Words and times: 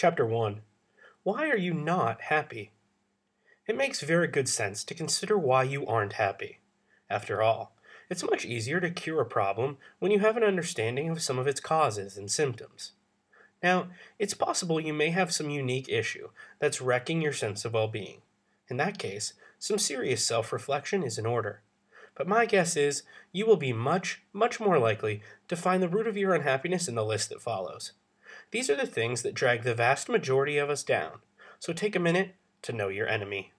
Chapter 0.00 0.24
1 0.24 0.62
Why 1.24 1.50
Are 1.50 1.58
You 1.58 1.74
Not 1.74 2.22
Happy? 2.22 2.70
It 3.66 3.76
makes 3.76 4.00
very 4.00 4.28
good 4.28 4.48
sense 4.48 4.82
to 4.84 4.94
consider 4.94 5.36
why 5.36 5.64
you 5.64 5.86
aren't 5.86 6.14
happy. 6.14 6.60
After 7.10 7.42
all, 7.42 7.76
it's 8.08 8.22
much 8.22 8.46
easier 8.46 8.80
to 8.80 8.88
cure 8.88 9.20
a 9.20 9.26
problem 9.26 9.76
when 9.98 10.10
you 10.10 10.20
have 10.20 10.38
an 10.38 10.42
understanding 10.42 11.10
of 11.10 11.20
some 11.20 11.38
of 11.38 11.46
its 11.46 11.60
causes 11.60 12.16
and 12.16 12.30
symptoms. 12.30 12.92
Now, 13.62 13.88
it's 14.18 14.32
possible 14.32 14.80
you 14.80 14.94
may 14.94 15.10
have 15.10 15.34
some 15.34 15.50
unique 15.50 15.90
issue 15.90 16.30
that's 16.60 16.80
wrecking 16.80 17.20
your 17.20 17.34
sense 17.34 17.66
of 17.66 17.74
well 17.74 17.86
being. 17.86 18.22
In 18.70 18.78
that 18.78 18.98
case, 18.98 19.34
some 19.58 19.76
serious 19.76 20.26
self 20.26 20.50
reflection 20.50 21.02
is 21.02 21.18
in 21.18 21.26
order. 21.26 21.60
But 22.14 22.26
my 22.26 22.46
guess 22.46 22.74
is 22.74 23.02
you 23.32 23.44
will 23.44 23.58
be 23.58 23.74
much, 23.74 24.22
much 24.32 24.60
more 24.60 24.78
likely 24.78 25.20
to 25.48 25.56
find 25.56 25.82
the 25.82 25.90
root 25.90 26.06
of 26.06 26.16
your 26.16 26.32
unhappiness 26.32 26.88
in 26.88 26.94
the 26.94 27.04
list 27.04 27.28
that 27.28 27.42
follows. 27.42 27.92
These 28.50 28.68
are 28.68 28.76
the 28.76 28.86
things 28.86 29.22
that 29.22 29.34
drag 29.34 29.62
the 29.62 29.74
vast 29.74 30.08
majority 30.08 30.58
of 30.58 30.70
us 30.70 30.82
down, 30.82 31.20
so 31.58 31.72
take 31.72 31.94
a 31.94 32.00
minute 32.00 32.34
to 32.62 32.72
know 32.72 32.88
your 32.88 33.08
enemy. 33.08 33.52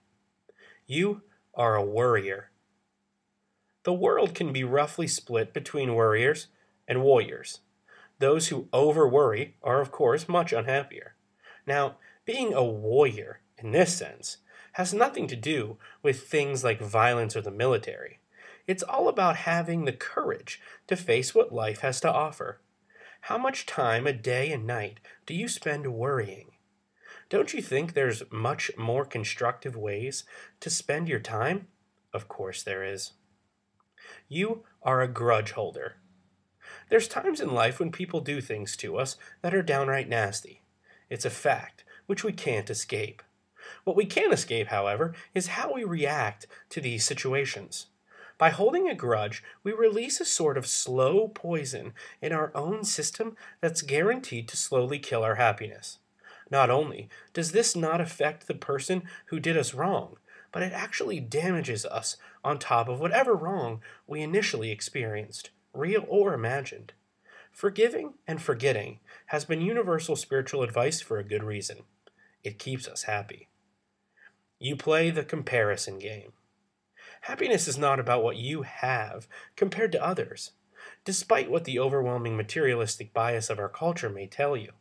You 0.86 1.22
are 1.54 1.76
a 1.76 1.84
worrier. 1.84 2.50
The 3.84 3.92
world 3.92 4.34
can 4.34 4.52
be 4.52 4.64
roughly 4.64 5.08
split 5.08 5.52
between 5.52 5.94
worriers 5.94 6.48
and 6.86 7.02
warriors. 7.02 7.60
Those 8.18 8.48
who 8.48 8.68
over 8.72 9.08
worry 9.08 9.56
are, 9.62 9.80
of 9.80 9.90
course, 9.90 10.28
much 10.28 10.52
unhappier. 10.52 11.14
Now, 11.66 11.96
being 12.24 12.52
a 12.52 12.62
warrior, 12.62 13.40
in 13.58 13.72
this 13.72 13.96
sense, 13.96 14.38
has 14.72 14.94
nothing 14.94 15.26
to 15.28 15.36
do 15.36 15.78
with 16.02 16.28
things 16.28 16.62
like 16.62 16.80
violence 16.80 17.34
or 17.34 17.40
the 17.40 17.50
military. 17.50 18.20
It's 18.66 18.82
all 18.82 19.08
about 19.08 19.36
having 19.36 19.84
the 19.84 19.92
courage 19.92 20.60
to 20.86 20.96
face 20.96 21.34
what 21.34 21.52
life 21.52 21.80
has 21.80 22.00
to 22.02 22.12
offer. 22.12 22.60
How 23.26 23.38
much 23.38 23.66
time 23.66 24.08
a 24.08 24.12
day 24.12 24.50
and 24.50 24.66
night 24.66 24.98
do 25.26 25.34
you 25.34 25.46
spend 25.46 25.94
worrying? 25.94 26.50
Don't 27.28 27.54
you 27.54 27.62
think 27.62 27.94
there's 27.94 28.24
much 28.32 28.72
more 28.76 29.04
constructive 29.04 29.76
ways 29.76 30.24
to 30.58 30.68
spend 30.68 31.08
your 31.08 31.20
time? 31.20 31.68
Of 32.12 32.26
course 32.26 32.64
there 32.64 32.82
is. 32.82 33.12
You 34.28 34.64
are 34.82 35.00
a 35.00 35.06
grudge 35.06 35.52
holder. 35.52 35.98
There's 36.90 37.06
times 37.06 37.40
in 37.40 37.54
life 37.54 37.78
when 37.78 37.92
people 37.92 38.18
do 38.18 38.40
things 38.40 38.76
to 38.78 38.96
us 38.96 39.16
that 39.40 39.54
are 39.54 39.62
downright 39.62 40.08
nasty. 40.08 40.62
It's 41.08 41.24
a 41.24 41.30
fact, 41.30 41.84
which 42.06 42.24
we 42.24 42.32
can't 42.32 42.68
escape. 42.68 43.22
What 43.84 43.94
we 43.94 44.04
can 44.04 44.32
escape, 44.32 44.66
however, 44.66 45.14
is 45.32 45.46
how 45.46 45.72
we 45.72 45.84
react 45.84 46.48
to 46.70 46.80
these 46.80 47.04
situations. 47.04 47.86
By 48.42 48.50
holding 48.50 48.88
a 48.88 48.94
grudge, 48.96 49.44
we 49.62 49.70
release 49.70 50.20
a 50.20 50.24
sort 50.24 50.58
of 50.58 50.66
slow 50.66 51.28
poison 51.28 51.94
in 52.20 52.32
our 52.32 52.50
own 52.56 52.82
system 52.82 53.36
that's 53.60 53.82
guaranteed 53.82 54.48
to 54.48 54.56
slowly 54.56 54.98
kill 54.98 55.22
our 55.22 55.36
happiness. 55.36 56.00
Not 56.50 56.68
only 56.68 57.08
does 57.32 57.52
this 57.52 57.76
not 57.76 58.00
affect 58.00 58.48
the 58.48 58.54
person 58.54 59.04
who 59.26 59.38
did 59.38 59.56
us 59.56 59.74
wrong, 59.74 60.16
but 60.50 60.64
it 60.64 60.72
actually 60.72 61.20
damages 61.20 61.86
us 61.86 62.16
on 62.42 62.58
top 62.58 62.88
of 62.88 62.98
whatever 62.98 63.36
wrong 63.36 63.80
we 64.08 64.22
initially 64.22 64.72
experienced, 64.72 65.50
real 65.72 66.04
or 66.08 66.34
imagined. 66.34 66.94
Forgiving 67.52 68.14
and 68.26 68.42
forgetting 68.42 68.98
has 69.26 69.44
been 69.44 69.60
universal 69.60 70.16
spiritual 70.16 70.64
advice 70.64 71.00
for 71.00 71.20
a 71.20 71.24
good 71.24 71.44
reason. 71.44 71.84
It 72.42 72.58
keeps 72.58 72.88
us 72.88 73.04
happy. 73.04 73.46
You 74.58 74.74
play 74.74 75.10
the 75.10 75.22
comparison 75.22 76.00
game. 76.00 76.32
Happiness 77.22 77.68
is 77.68 77.78
not 77.78 78.00
about 78.00 78.24
what 78.24 78.36
you 78.36 78.62
have 78.62 79.28
compared 79.54 79.92
to 79.92 80.04
others, 80.04 80.52
despite 81.04 81.48
what 81.48 81.62
the 81.64 81.78
overwhelming 81.78 82.36
materialistic 82.36 83.14
bias 83.14 83.48
of 83.48 83.60
our 83.60 83.68
culture 83.68 84.10
may 84.10 84.26
tell 84.26 84.56
you. 84.56 84.72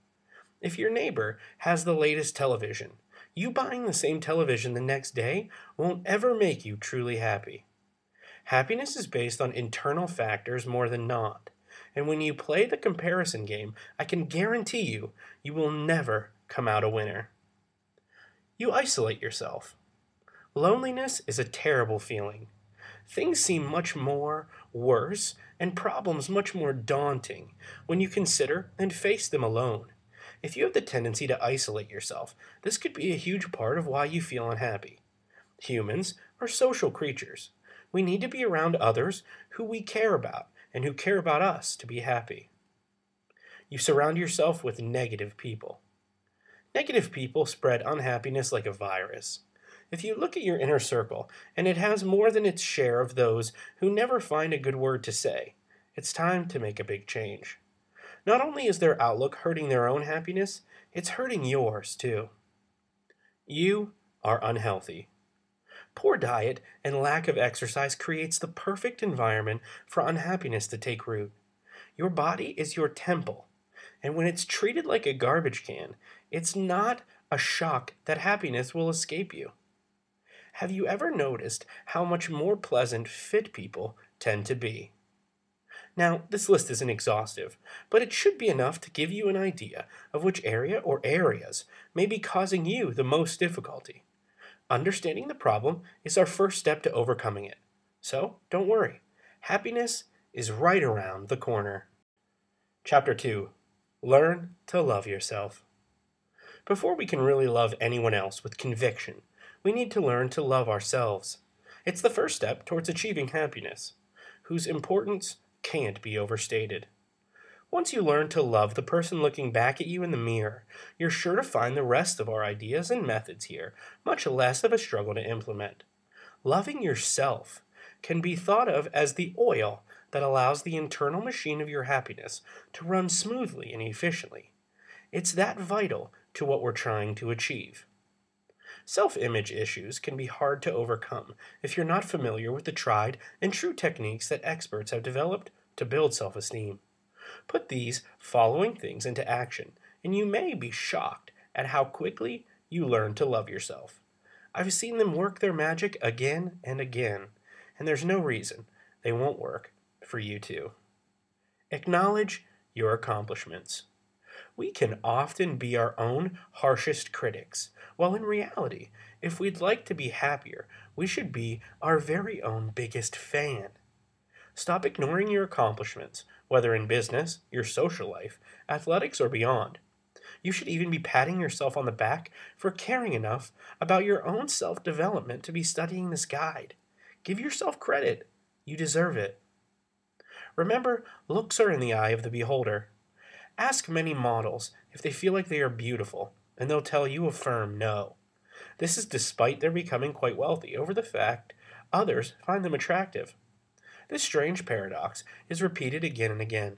If 0.60 0.80
your 0.80 0.90
neighbor 0.90 1.38
has 1.60 1.86
the 1.86 1.94
latest 1.94 2.36
television, 2.36 2.94
you 3.36 3.52
buying 3.52 3.86
the 3.86 3.94
same 3.94 4.20
television 4.20 4.74
the 4.74 4.82
next 4.82 5.12
day 5.12 5.50
won't 5.78 6.06
ever 6.08 6.34
make 6.34 6.66
you 6.66 6.78
truly 6.78 7.18
happy. 7.18 7.66
Happiness 8.46 8.96
is 8.96 9.06
based 9.06 9.40
on 9.40 9.52
internal 9.52 10.08
factors 10.08 10.66
more 10.66 10.90
than 10.90 11.06
not, 11.06 11.52
and 11.96 12.08
when 12.08 12.22
you 12.22 12.34
play 12.34 12.66
the 12.66 12.76
comparison 12.76 13.46
game, 13.46 13.76
I 14.00 14.04
can 14.04 14.26
guarantee 14.26 14.82
you, 14.82 15.12
you 15.44 15.54
will 15.54 15.70
never 15.70 16.32
come 16.48 16.68
out 16.68 16.84
a 16.84 16.90
winner. 16.90 17.30
You 18.58 18.72
isolate 18.72 19.22
yourself. 19.22 19.76
Loneliness 20.54 21.22
is 21.28 21.40
a 21.40 21.46
terrible 21.46 21.98
feeling. 21.98 22.48
Things 23.08 23.40
seem 23.40 23.66
much 23.66 23.96
more 23.96 24.50
worse 24.74 25.36
and 25.62 25.78
problems 25.78 26.28
much 26.28 26.54
more 26.54 26.74
daunting 26.74 27.54
when 27.86 28.02
you 28.02 28.10
consider 28.10 28.70
and 28.78 28.94
face 28.94 29.30
them 29.30 29.44
alone. 29.44 29.94
If 30.44 30.58
you 30.58 30.66
have 30.66 30.74
the 30.74 30.82
tendency 30.82 31.26
to 31.28 31.42
isolate 31.42 31.90
yourself, 31.90 32.36
this 32.64 32.78
could 32.78 32.94
be 32.94 33.14
a 33.14 33.18
huge 33.18 33.54
part 33.54 33.78
of 33.78 33.88
why 33.88 34.06
you 34.06 34.22
feel 34.22 34.52
unhappy. 34.52 35.00
Humans 35.60 36.16
are 36.42 36.50
social 36.50 36.92
creatures. 36.92 37.52
We 37.94 38.02
need 38.02 38.20
to 38.20 38.28
be 38.28 38.44
around 38.44 38.76
others 38.76 39.24
who 39.52 39.64
we 39.64 39.82
care 39.82 40.16
about 40.16 40.48
and 40.74 40.84
who 40.84 40.94
care 40.94 41.18
about 41.18 41.42
us 41.42 41.78
to 41.78 41.88
be 41.88 42.00
happy. 42.00 42.50
You 43.70 43.78
surround 43.78 44.18
yourself 44.18 44.66
with 44.66 44.82
negative 44.82 45.38
people. 45.38 45.80
Negative 46.76 47.10
people 47.10 47.46
spread 47.46 47.82
unhappiness 47.86 48.52
like 48.52 48.66
a 48.66 48.74
virus. 48.74 49.40
If 49.92 50.06
you 50.06 50.16
look 50.16 50.38
at 50.38 50.44
your 50.44 50.58
inner 50.58 50.80
circle, 50.80 51.30
and 51.58 51.68
it 51.68 51.76
has 51.76 52.04
more 52.04 52.32
than 52.32 52.46
its 52.46 52.62
share 52.62 53.02
of 53.02 53.16
those 53.16 53.52
who 53.78 53.90
never 53.90 54.22
find 54.22 54.54
a 54.54 54.58
good 54.58 54.78
word 54.78 55.04
to 55.04 55.12
say, 55.12 55.56
it's 55.96 56.14
time 56.14 56.48
to 56.48 56.60
make 56.60 56.80
a 56.80 56.86
big 56.86 57.08
change. 57.08 57.60
Not 58.26 58.40
only 58.40 58.68
is 58.68 58.80
their 58.80 59.02
outlook 59.02 59.36
hurting 59.36 59.68
their 59.68 59.90
own 59.90 60.04
happiness, 60.04 60.62
it's 60.94 61.10
hurting 61.10 61.44
yours 61.44 61.96
too. 61.96 62.30
You 63.46 63.92
are 64.24 64.40
unhealthy. 64.42 65.10
Poor 65.94 66.16
diet 66.16 66.62
and 66.86 67.02
lack 67.02 67.28
of 67.28 67.38
exercise 67.38 67.96
creates 67.96 68.40
the 68.40 68.48
perfect 68.48 69.04
environment 69.04 69.62
for 69.86 70.08
unhappiness 70.08 70.68
to 70.68 70.78
take 70.78 71.06
root. 71.06 71.34
Your 71.98 72.10
body 72.10 72.56
is 72.58 72.78
your 72.78 72.88
temple, 72.88 73.48
and 74.02 74.16
when 74.16 74.26
it's 74.26 74.46
treated 74.46 74.86
like 74.86 75.06
a 75.06 75.14
garbage 75.14 75.66
can, 75.66 75.96
it's 76.30 76.56
not 76.56 77.02
a 77.30 77.38
shock 77.38 77.94
that 78.06 78.20
happiness 78.20 78.74
will 78.74 78.90
escape 78.90 79.34
you. 79.34 79.52
Have 80.62 80.70
you 80.70 80.86
ever 80.86 81.10
noticed 81.10 81.66
how 81.88 82.06
much 82.06 82.30
more 82.30 82.56
pleasant 82.56 83.08
fit 83.08 83.52
people 83.52 83.98
tend 84.20 84.46
to 84.46 84.54
be? 84.54 84.92
Now, 85.98 86.22
this 86.30 86.50
list 86.50 86.70
isn't 86.70 86.88
exhaustive, 86.88 87.58
but 87.90 88.04
it 88.04 88.14
should 88.14 88.38
be 88.38 88.48
enough 88.48 88.80
to 88.82 88.92
give 88.92 89.12
you 89.12 89.28
an 89.28 89.36
idea 89.36 89.88
of 90.14 90.24
which 90.24 90.46
area 90.46 90.78
or 90.82 91.02
areas 91.04 91.66
may 91.96 92.06
be 92.06 92.20
causing 92.20 92.68
you 92.68 92.94
the 92.94 93.04
most 93.04 93.40
difficulty. 93.40 94.04
Understanding 94.70 95.30
the 95.30 95.34
problem 95.34 95.82
is 96.04 96.16
our 96.16 96.28
first 96.28 96.60
step 96.60 96.84
to 96.84 96.92
overcoming 96.92 97.46
it. 97.46 97.58
So, 98.00 98.36
don't 98.52 98.68
worry. 98.68 99.02
Happiness 99.40 100.04
is 100.32 100.52
right 100.52 100.84
around 100.84 101.30
the 101.30 101.38
corner. 101.38 101.88
Chapter 102.84 103.16
2 103.16 103.50
Learn 104.04 104.54
to 104.68 104.80
Love 104.80 105.08
Yourself. 105.08 105.66
Before 106.68 106.96
we 106.96 107.08
can 107.08 107.20
really 107.20 107.48
love 107.48 107.74
anyone 107.82 108.14
else 108.14 108.44
with 108.44 108.60
conviction, 108.60 109.24
we 109.64 109.72
need 109.72 109.92
to 109.92 110.02
learn 110.02 110.30
to 110.30 110.42
love 110.42 110.68
ourselves. 110.68 111.40
It's 111.86 112.02
the 112.02 112.10
first 112.10 112.36
step 112.36 112.66
towards 112.66 112.90
achieving 112.90 113.30
happiness, 113.30 113.94
whose 114.44 114.68
importance 114.68 115.38
can't 115.64 116.02
be 116.02 116.18
overstated. 116.18 116.88
Once 117.72 117.94
you 117.94 118.02
learn 118.02 118.28
to 118.28 118.42
love 118.42 118.76
the 118.76 118.82
person 118.82 119.22
looking 119.22 119.52
back 119.52 119.80
at 119.80 119.88
you 119.88 120.04
in 120.04 120.12
the 120.12 120.18
mirror, 120.18 120.66
you're 121.00 121.10
sure 121.10 121.38
to 121.38 121.44
find 121.44 121.78
the 121.78 121.84
rest 121.84 122.20
of 122.20 122.28
our 122.28 122.44
ideas 122.44 122.92
and 122.92 123.08
methods 123.08 123.46
here 123.46 123.74
much 124.06 124.28
less 124.28 124.64
of 124.64 124.74
a 124.74 124.78
struggle 124.78 125.14
to 125.16 125.30
implement. 125.30 125.84
Loving 126.44 126.84
yourself 126.84 127.62
can 128.02 128.20
be 128.20 128.36
thought 128.36 128.68
of 128.68 128.88
as 128.94 129.14
the 129.14 129.34
oil 129.40 129.84
that 130.12 130.24
allows 130.24 130.64
the 130.64 130.76
internal 130.76 131.22
machine 131.22 131.62
of 131.62 131.70
your 131.70 131.84
happiness 131.84 132.42
to 132.74 132.84
run 132.84 133.08
smoothly 133.08 133.72
and 133.72 133.82
efficiently. 133.82 134.52
It's 135.12 135.32
that 135.34 135.60
vital 135.60 136.12
to 136.34 136.46
what 136.46 136.62
we're 136.62 136.74
trying 136.74 137.16
to 137.16 137.32
achieve. 137.32 137.86
Self 138.92 139.16
image 139.16 139.54
issues 139.54 140.00
can 140.00 140.18
be 140.18 140.26
hard 140.26 140.62
to 140.64 140.74
overcome 140.74 141.36
if 141.64 141.78
you're 141.78 141.86
not 141.86 142.04
familiar 142.04 142.52
with 142.52 142.66
the 142.66 142.74
tried 142.74 143.18
and 143.42 143.54
true 143.54 143.72
techniques 143.74 144.28
that 144.28 144.42
experts 144.44 144.92
have 144.92 145.02
developed 145.02 145.50
to 145.78 145.86
build 145.86 146.14
self 146.14 146.36
esteem. 146.36 146.80
Put 147.48 147.70
these 147.70 148.02
following 148.20 148.76
things 148.76 149.06
into 149.06 149.26
action, 149.26 149.72
and 150.04 150.14
you 150.14 150.26
may 150.26 150.54
be 150.56 150.72
shocked 150.72 151.32
at 151.56 151.68
how 151.68 151.86
quickly 151.86 152.46
you 152.70 152.86
learn 152.86 153.14
to 153.14 153.26
love 153.26 153.48
yourself. 153.48 154.02
I've 154.54 154.74
seen 154.74 154.98
them 154.98 155.16
work 155.16 155.40
their 155.40 155.54
magic 155.54 155.98
again 156.02 156.60
and 156.62 156.82
again, 156.82 157.28
and 157.80 157.88
there's 157.88 158.04
no 158.04 158.20
reason 158.20 158.66
they 159.04 159.14
won't 159.14 159.40
work 159.40 159.72
for 160.06 160.20
you 160.20 160.38
too. 160.38 160.74
Acknowledge 161.72 162.44
your 162.74 162.92
accomplishments. 162.92 163.84
We 164.56 164.72
can 164.72 165.00
often 165.04 165.58
be 165.58 165.76
our 165.76 166.00
own 166.00 166.38
harshest 166.54 167.12
critics, 167.12 167.70
while 167.96 168.16
in 168.16 168.24
reality, 168.24 168.90
if 169.22 169.40
we'd 169.40 169.62
like 169.62 169.86
to 169.86 169.96
be 169.96 170.10
happier, 170.10 170.68
we 170.96 171.08
should 171.08 171.32
be 171.32 171.62
our 171.82 172.00
very 172.00 172.42
own 172.42 172.72
biggest 172.74 173.16
fan. 173.16 173.70
Stop 174.54 174.86
ignoring 174.86 175.30
your 175.30 175.44
accomplishments, 175.44 176.26
whether 176.48 176.76
in 176.76 176.86
business, 176.86 177.40
your 177.52 177.64
social 177.64 178.10
life, 178.10 178.40
athletics, 178.68 179.22
or 179.22 179.30
beyond. 179.30 179.80
You 180.44 180.52
should 180.52 180.68
even 180.68 180.90
be 180.90 181.00
patting 181.00 181.40
yourself 181.40 181.78
on 181.78 181.86
the 181.86 181.92
back 181.92 182.32
for 182.58 182.72
caring 182.72 183.14
enough 183.14 183.52
about 183.80 184.06
your 184.06 184.28
own 184.28 184.48
self 184.48 184.84
development 184.84 185.44
to 185.44 185.52
be 185.52 185.64
studying 185.64 186.10
this 186.10 186.26
guide. 186.26 186.76
Give 187.24 187.40
yourself 187.40 187.80
credit. 187.80 188.28
You 188.66 188.76
deserve 188.76 189.18
it. 189.18 189.40
Remember, 190.56 191.04
looks 191.28 191.60
are 191.60 191.72
in 191.72 191.80
the 191.80 191.94
eye 191.94 192.10
of 192.10 192.24
the 192.24 192.30
beholder. 192.30 192.90
Ask 193.58 193.90
many 193.90 194.14
models 194.14 194.72
if 194.92 195.02
they 195.02 195.12
feel 195.12 195.34
like 195.34 195.48
they 195.48 195.60
are 195.60 195.70
beautiful, 195.70 196.34
and 196.58 196.70
they'll 196.70 196.82
tell 196.82 197.08
you 197.08 197.28
a 197.28 197.32
firm 197.32 197.78
no. 197.78 198.16
This 198.78 198.98
is 198.98 199.06
despite 199.06 199.60
their 199.60 199.72
becoming 199.72 200.14
quite 200.14 200.38
wealthy 200.38 200.76
over 200.76 200.94
the 200.94 201.04
fact 201.04 201.54
others 201.94 202.34
find 202.46 202.64
them 202.64 202.74
attractive. 202.74 203.36
This 204.10 204.24
strange 204.24 204.66
paradox 204.66 205.24
is 205.50 205.62
repeated 205.62 206.04
again 206.04 206.32
and 206.32 206.42
again. 206.42 206.78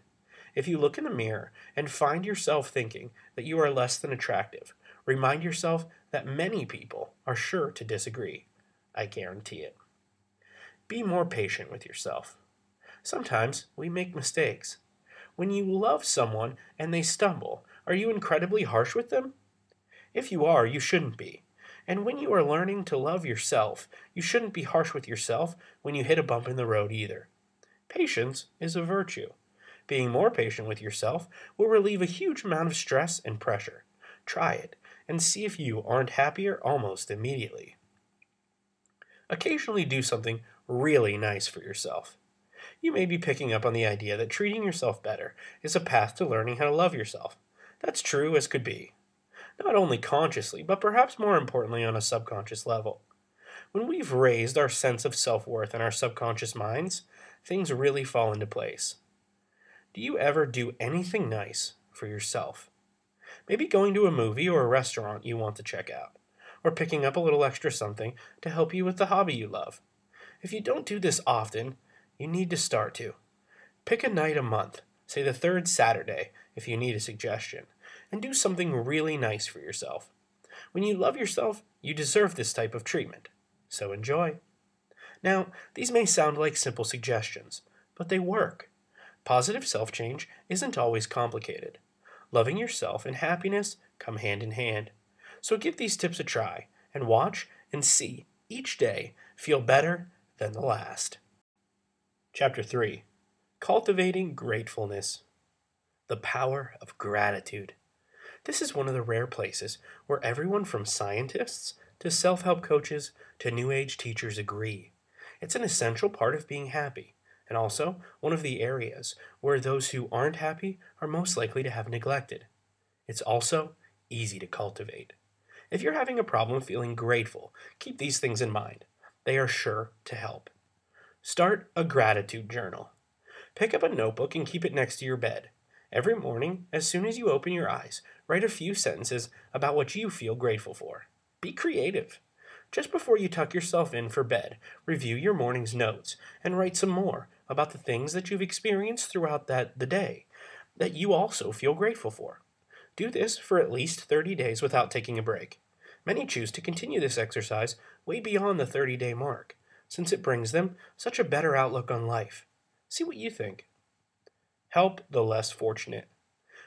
If 0.56 0.68
you 0.68 0.78
look 0.78 0.98
in 0.98 1.04
the 1.04 1.10
mirror 1.10 1.52
and 1.76 1.90
find 1.90 2.26
yourself 2.26 2.70
thinking 2.70 3.12
that 3.36 3.46
you 3.46 3.60
are 3.60 3.72
less 3.72 3.98
than 3.98 4.14
attractive, 4.14 4.74
remind 5.06 5.44
yourself 5.44 5.86
that 6.12 6.28
many 6.28 6.66
people 6.66 7.14
are 7.26 7.36
sure 7.36 7.72
to 7.72 7.84
disagree. 7.84 8.46
I 8.94 9.08
guarantee 9.08 9.58
it. 9.58 9.76
Be 10.88 11.02
more 11.02 11.26
patient 11.26 11.72
with 11.72 11.86
yourself. 11.86 12.38
Sometimes 13.02 13.66
we 13.76 13.90
make 13.90 14.16
mistakes. 14.16 14.78
When 15.36 15.52
you 15.52 15.66
love 15.66 16.06
someone 16.06 16.58
and 16.78 16.94
they 16.94 17.02
stumble, 17.02 17.66
are 17.88 17.96
you 17.96 18.10
incredibly 18.10 18.64
harsh 18.64 18.96
with 18.96 19.10
them? 19.10 19.34
If 20.14 20.32
you 20.32 20.46
are, 20.46 20.66
you 20.66 20.80
shouldn't 20.80 21.18
be. 21.18 21.44
And 21.88 22.06
when 22.06 22.18
you 22.18 22.32
are 22.34 22.44
learning 22.44 22.86
to 22.86 22.98
love 22.98 23.26
yourself, 23.26 23.90
you 24.14 24.22
shouldn't 24.22 24.54
be 24.54 24.64
harsh 24.64 24.94
with 24.94 25.08
yourself 25.08 25.56
when 25.82 25.96
you 25.96 26.04
hit 26.04 26.20
a 26.20 26.24
bump 26.24 26.48
in 26.48 26.56
the 26.56 26.68
road 26.68 26.92
either. 26.92 27.30
Patience 27.90 28.46
is 28.60 28.76
a 28.76 28.84
virtue. 28.84 29.30
Being 29.88 30.10
more 30.10 30.32
patient 30.32 30.68
with 30.68 30.82
yourself 30.82 31.28
will 31.58 31.68
relieve 31.68 32.02
a 32.02 32.06
huge 32.06 32.44
amount 32.44 32.68
of 32.68 32.76
stress 32.76 33.20
and 33.26 33.40
pressure. 33.40 33.84
Try 34.26 34.54
it 34.54 34.76
and 35.08 35.22
see 35.22 35.46
if 35.46 35.60
you 35.60 35.84
aren't 35.84 36.12
happier 36.12 36.60
almost 36.64 37.12
immediately. 37.12 37.76
Occasionally 39.30 39.84
do 39.84 40.02
something 40.02 40.42
really 40.68 41.18
nice 41.18 41.48
for 41.48 41.60
yourself. 41.62 42.18
You 42.84 42.92
may 42.92 43.06
be 43.06 43.18
picking 43.18 43.54
up 43.54 43.66
on 43.66 43.72
the 43.72 43.86
idea 43.86 44.18
that 44.18 44.30
treating 44.30 44.62
yourself 44.62 45.02
better 45.02 45.36
is 45.62 45.74
a 45.74 45.80
path 45.80 46.16
to 46.16 46.28
learning 46.28 46.58
how 46.58 46.66
to 46.66 46.76
love 46.76 46.94
yourself. 46.94 47.38
That's 47.80 48.02
true 48.02 48.36
as 48.36 48.46
could 48.46 48.64
be. 48.66 48.92
Not 49.64 49.74
only 49.74 49.98
consciously, 49.98 50.64
but 50.64 50.82
perhaps 50.82 51.18
more 51.18 51.38
importantly 51.38 51.86
on 51.86 51.96
a 51.96 52.02
subconscious 52.02 52.66
level. 52.66 53.00
When 53.72 53.88
we've 53.88 54.12
raised 54.12 54.58
our 54.58 54.68
sense 54.68 55.06
of 55.06 55.16
self 55.16 55.48
worth 55.48 55.74
in 55.74 55.80
our 55.80 55.92
subconscious 55.92 56.56
minds, 56.56 57.04
things 57.46 57.72
really 57.72 58.04
fall 58.04 58.34
into 58.34 58.46
place. 58.46 58.96
Do 59.94 60.02
you 60.02 60.20
ever 60.20 60.46
do 60.46 60.76
anything 60.78 61.30
nice 61.30 61.76
for 61.90 62.08
yourself? 62.08 62.70
Maybe 63.48 63.66
going 63.66 63.94
to 63.94 64.08
a 64.08 64.12
movie 64.12 64.50
or 64.50 64.62
a 64.62 64.68
restaurant 64.68 65.26
you 65.26 65.38
want 65.38 65.56
to 65.56 65.64
check 65.64 65.90
out, 65.90 66.18
or 66.66 66.72
picking 66.72 67.06
up 67.06 67.16
a 67.16 67.22
little 67.22 67.46
extra 67.46 67.72
something 67.72 68.16
to 68.42 68.50
help 68.50 68.74
you 68.74 68.84
with 68.84 68.98
the 68.98 69.06
hobby 69.06 69.36
you 69.36 69.48
love. 69.48 69.80
If 70.42 70.52
you 70.52 70.60
don't 70.60 70.86
do 70.86 71.00
this 71.00 71.22
often, 71.26 71.78
you 72.24 72.30
need 72.30 72.50
to 72.50 72.56
start 72.56 72.94
to. 72.94 73.16
Pick 73.84 74.02
a 74.02 74.08
night 74.08 74.38
a 74.38 74.42
month, 74.42 74.80
say 75.06 75.22
the 75.24 75.34
third 75.34 75.68
Saturday 75.68 76.32
if 76.56 76.70
you 76.70 76.78
need 76.78 76.96
a 76.96 77.02
suggestion, 77.02 77.66
and 78.14 78.22
do 78.22 78.34
something 78.34 78.74
really 78.74 79.18
nice 79.18 79.46
for 79.46 79.60
yourself. 79.60 80.10
When 80.72 80.86
you 80.86 80.96
love 80.96 81.18
yourself, 81.18 81.64
you 81.82 81.94
deserve 81.94 82.36
this 82.36 82.54
type 82.54 82.74
of 82.74 82.86
treatment. 82.86 83.28
So 83.68 83.92
enjoy. 83.92 84.36
Now, 85.22 85.48
these 85.74 85.92
may 85.92 86.06
sound 86.06 86.38
like 86.38 86.56
simple 86.56 86.86
suggestions, 86.86 87.62
but 87.94 88.08
they 88.08 88.20
work. 88.20 88.70
Positive 89.26 89.68
self 89.68 89.92
change 89.92 90.30
isn't 90.48 90.78
always 90.78 91.06
complicated. 91.06 91.78
Loving 92.32 92.56
yourself 92.56 93.06
and 93.06 93.18
happiness 93.18 93.76
come 94.00 94.16
hand 94.16 94.42
in 94.42 94.52
hand. 94.52 94.92
So 95.42 95.58
give 95.58 95.76
these 95.76 95.98
tips 95.98 96.22
a 96.22 96.24
try 96.24 96.68
and 96.94 97.06
watch 97.06 97.50
and 97.74 97.84
see 97.84 98.28
each 98.48 98.78
day 98.78 99.14
feel 99.36 99.60
better 99.60 100.08
than 100.38 100.54
the 100.54 100.62
last. 100.62 101.18
Chapter 102.36 102.64
3 102.64 103.04
Cultivating 103.60 104.34
Gratefulness 104.34 105.22
The 106.08 106.18
Power 106.18 106.74
of 106.82 106.98
Gratitude. 106.98 107.76
This 108.46 108.60
is 108.60 108.74
one 108.74 108.88
of 108.88 108.96
the 108.96 109.04
rare 109.04 109.28
places 109.28 109.78
where 110.08 110.26
everyone 110.26 110.66
from 110.66 110.84
scientists 110.84 111.76
to 112.00 112.10
self 112.10 112.42
help 112.42 112.64
coaches 112.64 113.12
to 113.38 113.52
New 113.52 113.70
Age 113.70 114.00
teachers 114.00 114.40
agree. 114.40 114.94
It's 115.42 115.54
an 115.54 115.62
essential 115.62 116.10
part 116.10 116.34
of 116.34 116.48
being 116.48 116.68
happy 116.70 117.14
and 117.48 117.56
also 117.56 117.98
one 118.20 118.34
of 118.34 118.42
the 118.42 118.62
areas 118.62 119.14
where 119.40 119.60
those 119.60 119.92
who 119.92 120.10
aren't 120.12 120.38
happy 120.38 120.80
are 121.02 121.08
most 121.08 121.38
likely 121.38 121.62
to 121.62 121.70
have 121.70 121.88
neglected. 121.88 122.48
It's 123.08 123.22
also 123.22 123.76
easy 124.10 124.40
to 124.40 124.48
cultivate. 124.48 125.14
If 125.70 125.84
you're 125.84 125.94
having 125.94 126.18
a 126.18 126.24
problem 126.24 126.62
feeling 126.62 126.96
grateful, 126.96 127.54
keep 127.78 128.00
these 128.00 128.18
things 128.18 128.42
in 128.42 128.50
mind. 128.50 128.86
They 129.24 129.38
are 129.38 129.48
sure 129.48 129.92
to 130.06 130.16
help. 130.16 130.50
Start 131.26 131.72
a 131.74 131.86
gratitude 131.86 132.50
journal. 132.50 132.90
Pick 133.56 133.74
up 133.74 133.82
a 133.82 133.88
notebook 133.88 134.36
and 134.36 134.46
keep 134.46 134.66
it 134.66 134.74
next 134.74 134.98
to 134.98 135.06
your 135.06 135.16
bed. 135.16 135.52
Every 135.90 136.16
morning, 136.16 136.66
as 136.74 136.86
soon 136.86 137.06
as 137.06 137.18
you 137.18 137.32
open 137.32 137.54
your 137.54 137.70
eyes, 137.70 138.02
write 138.28 138.44
a 138.44 138.50
few 138.50 138.76
sentences 138.76 139.30
about 139.54 139.74
what 139.74 139.96
you 139.96 140.10
feel 140.10 140.36
grateful 140.36 140.74
for. 140.74 141.06
Be 141.40 141.54
creative. 141.54 142.20
Just 142.74 142.92
before 142.92 143.18
you 143.18 143.30
tuck 143.30 143.54
yourself 143.54 143.94
in 143.94 144.10
for 144.10 144.26
bed, 144.26 144.58
review 144.86 145.16
your 145.16 145.34
morning's 145.34 145.74
notes 145.74 146.18
and 146.44 146.58
write 146.58 146.76
some 146.76 146.90
more 146.90 147.30
about 147.48 147.72
the 147.72 147.78
things 147.78 148.12
that 148.12 148.30
you've 148.30 148.42
experienced 148.42 149.10
throughout 149.10 149.48
that 149.48 149.80
the 149.80 149.88
day 149.88 150.26
that 150.76 150.94
you 150.94 151.14
also 151.14 151.54
feel 151.54 151.74
grateful 151.74 152.12
for. 152.12 152.42
Do 152.98 153.10
this 153.10 153.38
for 153.38 153.60
at 153.60 153.72
least 153.72 154.02
30 154.02 154.36
days 154.36 154.62
without 154.62 154.92
taking 154.92 155.18
a 155.18 155.24
break. 155.24 155.62
Many 156.06 156.26
choose 156.26 156.52
to 156.52 156.60
continue 156.60 157.00
this 157.00 157.18
exercise 157.18 157.78
way 158.06 158.20
beyond 158.20 158.60
the 158.60 158.66
30 158.66 158.98
day 158.98 159.14
mark, 159.14 159.56
since 159.94 160.12
it 160.12 160.24
brings 160.24 160.52
them 160.52 160.76
such 160.98 161.20
a 161.20 161.24
better 161.24 161.56
outlook 161.56 161.92
on 161.92 162.08
life. 162.08 162.48
See 162.90 163.04
what 163.04 163.16
you 163.16 163.30
think. 163.30 163.68
Help 164.70 165.02
the 165.08 165.24
less 165.24 165.52
fortunate. 165.52 166.08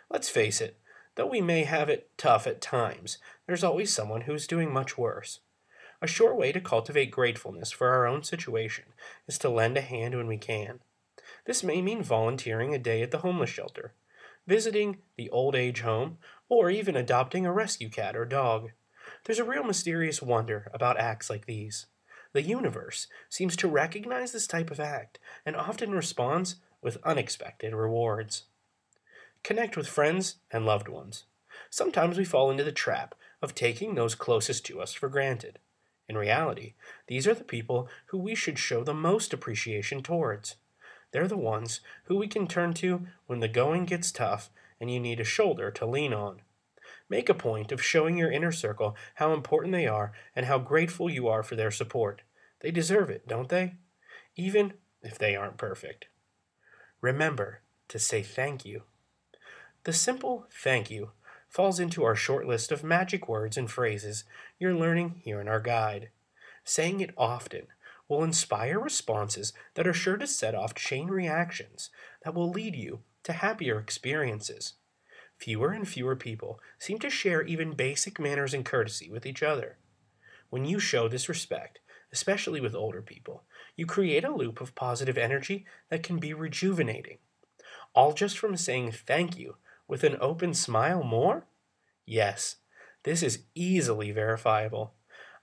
Let's 0.08 0.28
face 0.28 0.60
it, 0.60 0.78
though 1.16 1.26
we 1.26 1.40
may 1.40 1.64
have 1.64 1.88
it 1.88 2.08
tough 2.16 2.46
at 2.46 2.60
times, 2.60 3.18
there's 3.44 3.64
always 3.64 3.92
someone 3.92 4.22
who's 4.22 4.46
doing 4.46 4.72
much 4.72 4.96
worse. 4.96 5.40
A 6.00 6.06
sure 6.06 6.36
way 6.36 6.52
to 6.52 6.60
cultivate 6.60 7.10
gratefulness 7.10 7.72
for 7.72 7.88
our 7.88 8.06
own 8.06 8.22
situation 8.22 8.84
is 9.26 9.38
to 9.38 9.48
lend 9.48 9.76
a 9.76 9.80
hand 9.80 10.14
when 10.14 10.28
we 10.28 10.38
can. 10.38 10.78
This 11.46 11.64
may 11.64 11.82
mean 11.82 12.04
volunteering 12.04 12.76
a 12.76 12.78
day 12.78 13.02
at 13.02 13.10
the 13.10 13.18
homeless 13.18 13.50
shelter, 13.50 13.92
visiting 14.46 14.98
the 15.16 15.30
old 15.30 15.56
age 15.56 15.80
home, 15.80 16.18
or 16.48 16.70
even 16.70 16.94
adopting 16.94 17.44
a 17.44 17.52
rescue 17.52 17.88
cat 17.88 18.14
or 18.14 18.24
dog. 18.24 18.70
There's 19.24 19.40
a 19.40 19.44
real 19.44 19.64
mysterious 19.64 20.22
wonder 20.22 20.70
about 20.72 21.00
acts 21.00 21.28
like 21.28 21.46
these. 21.46 21.86
The 22.36 22.42
universe 22.42 23.06
seems 23.30 23.56
to 23.56 23.66
recognize 23.66 24.32
this 24.32 24.46
type 24.46 24.70
of 24.70 24.78
act 24.78 25.18
and 25.46 25.56
often 25.56 25.92
responds 25.92 26.56
with 26.82 26.98
unexpected 27.02 27.74
rewards. 27.74 28.42
Connect 29.42 29.74
with 29.74 29.88
friends 29.88 30.36
and 30.50 30.66
loved 30.66 30.86
ones. 30.86 31.24
Sometimes 31.70 32.18
we 32.18 32.26
fall 32.26 32.50
into 32.50 32.62
the 32.62 32.72
trap 32.72 33.14
of 33.40 33.54
taking 33.54 33.94
those 33.94 34.14
closest 34.14 34.66
to 34.66 34.82
us 34.82 34.92
for 34.92 35.08
granted. 35.08 35.60
In 36.10 36.18
reality, 36.18 36.74
these 37.06 37.26
are 37.26 37.32
the 37.32 37.42
people 37.42 37.88
who 38.08 38.18
we 38.18 38.34
should 38.34 38.58
show 38.58 38.84
the 38.84 38.92
most 38.92 39.32
appreciation 39.32 40.02
towards. 40.02 40.56
They're 41.12 41.28
the 41.28 41.38
ones 41.38 41.80
who 42.04 42.16
we 42.16 42.28
can 42.28 42.46
turn 42.46 42.74
to 42.74 43.06
when 43.26 43.40
the 43.40 43.48
going 43.48 43.86
gets 43.86 44.12
tough 44.12 44.50
and 44.78 44.90
you 44.90 45.00
need 45.00 45.20
a 45.20 45.24
shoulder 45.24 45.70
to 45.70 45.86
lean 45.86 46.12
on. 46.12 46.42
Make 47.08 47.30
a 47.30 47.34
point 47.34 47.72
of 47.72 47.82
showing 47.82 48.18
your 48.18 48.30
inner 48.30 48.52
circle 48.52 48.94
how 49.14 49.32
important 49.32 49.72
they 49.72 49.86
are 49.86 50.12
and 50.34 50.44
how 50.44 50.58
grateful 50.58 51.08
you 51.08 51.28
are 51.28 51.42
for 51.42 51.56
their 51.56 51.70
support. 51.70 52.20
They 52.66 52.72
deserve 52.72 53.10
it, 53.10 53.28
don't 53.28 53.48
they? 53.48 53.76
Even 54.34 54.72
if 55.00 55.16
they 55.16 55.36
aren't 55.36 55.56
perfect. 55.56 56.06
Remember 57.00 57.60
to 57.86 57.96
say 57.96 58.24
thank 58.24 58.64
you. 58.64 58.82
The 59.84 59.92
simple 59.92 60.48
thank 60.50 60.90
you 60.90 61.12
falls 61.48 61.78
into 61.78 62.02
our 62.02 62.16
short 62.16 62.44
list 62.44 62.72
of 62.72 62.82
magic 62.82 63.28
words 63.28 63.56
and 63.56 63.70
phrases 63.70 64.24
you're 64.58 64.74
learning 64.74 65.20
here 65.22 65.40
in 65.40 65.46
our 65.46 65.60
guide. 65.60 66.08
Saying 66.64 66.98
it 66.98 67.14
often 67.16 67.68
will 68.08 68.24
inspire 68.24 68.80
responses 68.80 69.52
that 69.74 69.86
are 69.86 69.92
sure 69.92 70.16
to 70.16 70.26
set 70.26 70.56
off 70.56 70.74
chain 70.74 71.06
reactions 71.06 71.90
that 72.24 72.34
will 72.34 72.50
lead 72.50 72.74
you 72.74 72.98
to 73.22 73.32
happier 73.32 73.78
experiences. 73.78 74.72
Fewer 75.36 75.70
and 75.70 75.86
fewer 75.86 76.16
people 76.16 76.58
seem 76.80 76.98
to 76.98 77.10
share 77.10 77.42
even 77.42 77.74
basic 77.74 78.18
manners 78.18 78.52
and 78.52 78.64
courtesy 78.64 79.08
with 79.08 79.24
each 79.24 79.44
other. 79.44 79.78
When 80.50 80.64
you 80.64 80.80
show 80.80 81.06
this 81.06 81.28
respect, 81.28 81.78
especially 82.16 82.62
with 82.62 82.74
older 82.74 83.02
people, 83.02 83.42
you 83.76 83.84
create 83.84 84.24
a 84.24 84.34
loop 84.34 84.62
of 84.62 84.74
positive 84.74 85.18
energy 85.18 85.66
that 85.90 86.02
can 86.02 86.16
be 86.16 86.32
rejuvenating. 86.32 87.18
All 87.94 88.14
just 88.14 88.38
from 88.38 88.56
saying 88.56 88.92
thank 88.92 89.36
you 89.36 89.56
with 89.86 90.02
an 90.02 90.16
open 90.18 90.54
smile 90.54 91.02
more? 91.02 91.44
Yes, 92.06 92.56
this 93.02 93.22
is 93.22 93.42
easily 93.54 94.12
verifiable. 94.12 94.94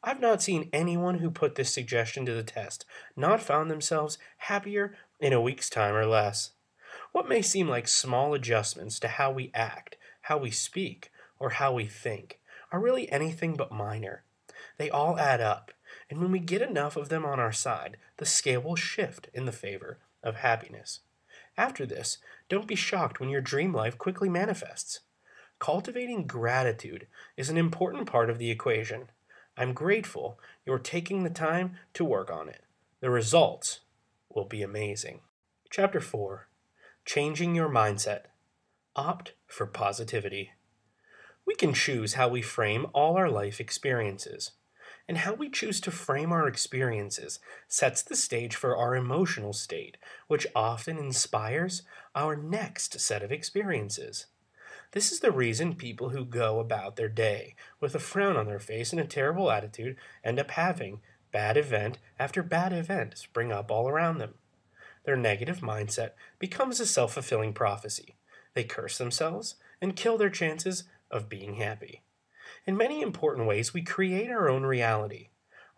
I've 0.04 0.20
not 0.20 0.42
seen 0.42 0.72
anyone 0.74 1.20
who 1.20 1.30
put 1.30 1.54
this 1.54 1.72
suggestion 1.72 2.26
to 2.26 2.34
the 2.34 2.42
test 2.42 2.86
not 3.16 3.40
found 3.40 3.70
themselves 3.70 4.18
happier 4.38 4.96
in 5.20 5.32
a 5.32 5.42
week's 5.42 5.70
time 5.70 5.94
or 5.94 6.08
less. 6.08 6.54
What 7.12 7.30
may 7.30 7.44
seem 7.44 7.70
like 7.70 7.88
small 7.88 8.34
adjustments 8.34 9.00
to 9.02 9.08
how 9.08 9.32
we 9.32 9.52
act, 9.54 9.96
how 10.22 10.40
we 10.40 10.50
speak, 10.50 11.12
or 11.38 11.52
how 11.52 11.72
we 11.72 11.86
think 11.86 12.40
are 12.72 12.80
really 12.80 13.12
anything 13.12 13.54
but 13.54 13.72
minor. 13.72 14.24
They 14.78 14.90
all 14.90 15.20
add 15.20 15.40
up, 15.40 15.72
and 16.10 16.20
when 16.20 16.32
we 16.32 16.40
get 16.40 16.62
enough 16.62 16.96
of 16.96 17.10
them 17.10 17.26
on 17.26 17.40
our 17.40 17.52
side, 17.52 17.98
the 18.18 18.26
scale 18.26 18.62
will 18.62 18.76
shift 18.76 19.30
in 19.34 19.46
the 19.46 19.52
favor 19.52 20.00
of 20.24 20.38
happiness. 20.38 21.02
After 21.58 21.86
this, 21.86 22.18
don't 22.50 22.68
be 22.68 22.76
shocked 22.76 23.20
when 23.20 23.30
your 23.30 23.42
dream 23.42 23.74
life 23.74 23.98
quickly 23.98 24.30
manifests. 24.30 25.02
Cultivating 25.60 26.26
gratitude 26.26 27.08
is 27.38 27.50
an 27.50 27.58
important 27.58 28.08
part 28.08 28.30
of 28.30 28.38
the 28.38 28.50
equation. 28.50 29.10
I'm 29.56 29.74
grateful 29.74 30.40
you're 30.66 30.80
taking 30.80 31.24
the 31.24 31.30
time 31.30 31.76
to 31.94 32.04
work 32.04 32.32
on 32.32 32.50
it. 32.50 32.64
The 33.02 33.10
results 33.10 33.82
will 34.30 34.46
be 34.46 34.62
amazing. 34.62 35.22
Chapter 35.70 36.00
4 36.00 36.48
Changing 37.06 37.54
Your 37.56 37.70
Mindset 37.70 38.24
Opt 38.96 39.34
for 39.48 39.66
Positivity. 39.66 40.52
We 41.46 41.56
can 41.56 41.74
choose 41.74 42.14
how 42.14 42.30
we 42.30 42.42
frame 42.42 42.88
all 42.94 43.18
our 43.18 43.30
life 43.30 43.60
experiences. 43.60 44.52
And 45.08 45.18
how 45.20 45.34
we 45.34 45.50
choose 45.50 45.82
to 45.82 45.92
frame 45.92 46.32
our 46.32 46.48
experiences 46.48 47.40
sets 47.68 48.02
the 48.02 48.16
stage 48.16 48.56
for 48.56 48.78
our 48.78 48.96
emotional 48.96 49.52
state, 49.52 49.98
which 50.28 50.48
often 50.56 50.98
inspires 50.98 51.84
our 52.16 52.36
next 52.36 53.00
set 53.00 53.22
of 53.22 53.32
experiences. 53.32 54.28
This 54.92 55.12
is 55.12 55.20
the 55.20 55.32
reason 55.32 55.76
people 55.76 56.10
who 56.10 56.24
go 56.24 56.60
about 56.60 56.96
their 56.96 57.10
day 57.10 57.56
with 57.80 57.96
a 57.96 58.00
frown 58.00 58.38
on 58.38 58.46
their 58.46 58.60
face 58.60 58.92
and 58.94 59.02
a 59.02 59.06
terrible 59.06 59.52
attitude 59.52 59.98
end 60.24 60.40
up 60.40 60.52
having 60.52 61.02
bad 61.32 61.58
event 61.58 61.98
after 62.20 62.44
bad 62.44 62.72
event 62.72 63.18
spring 63.18 63.52
up 63.52 63.72
all 63.72 63.90
around 63.90 64.20
them. 64.20 64.36
Their 65.04 65.18
negative 65.18 65.60
mindset 65.60 66.12
becomes 66.40 66.80
a 66.80 66.86
self 66.86 67.14
fulfilling 67.16 67.54
prophecy. 67.54 68.16
They 68.54 68.64
curse 68.64 68.98
themselves 68.98 69.56
and 69.82 69.96
kill 69.96 70.18
their 70.18 70.30
chances 70.30 70.84
of 71.12 71.28
being 71.28 71.56
happy. 71.56 72.04
In 72.66 72.78
many 72.78 73.02
important 73.02 73.48
ways, 73.48 73.74
we 73.74 73.82
create 73.82 74.30
our 74.30 74.48
own 74.50 74.64
reality. 74.64 75.30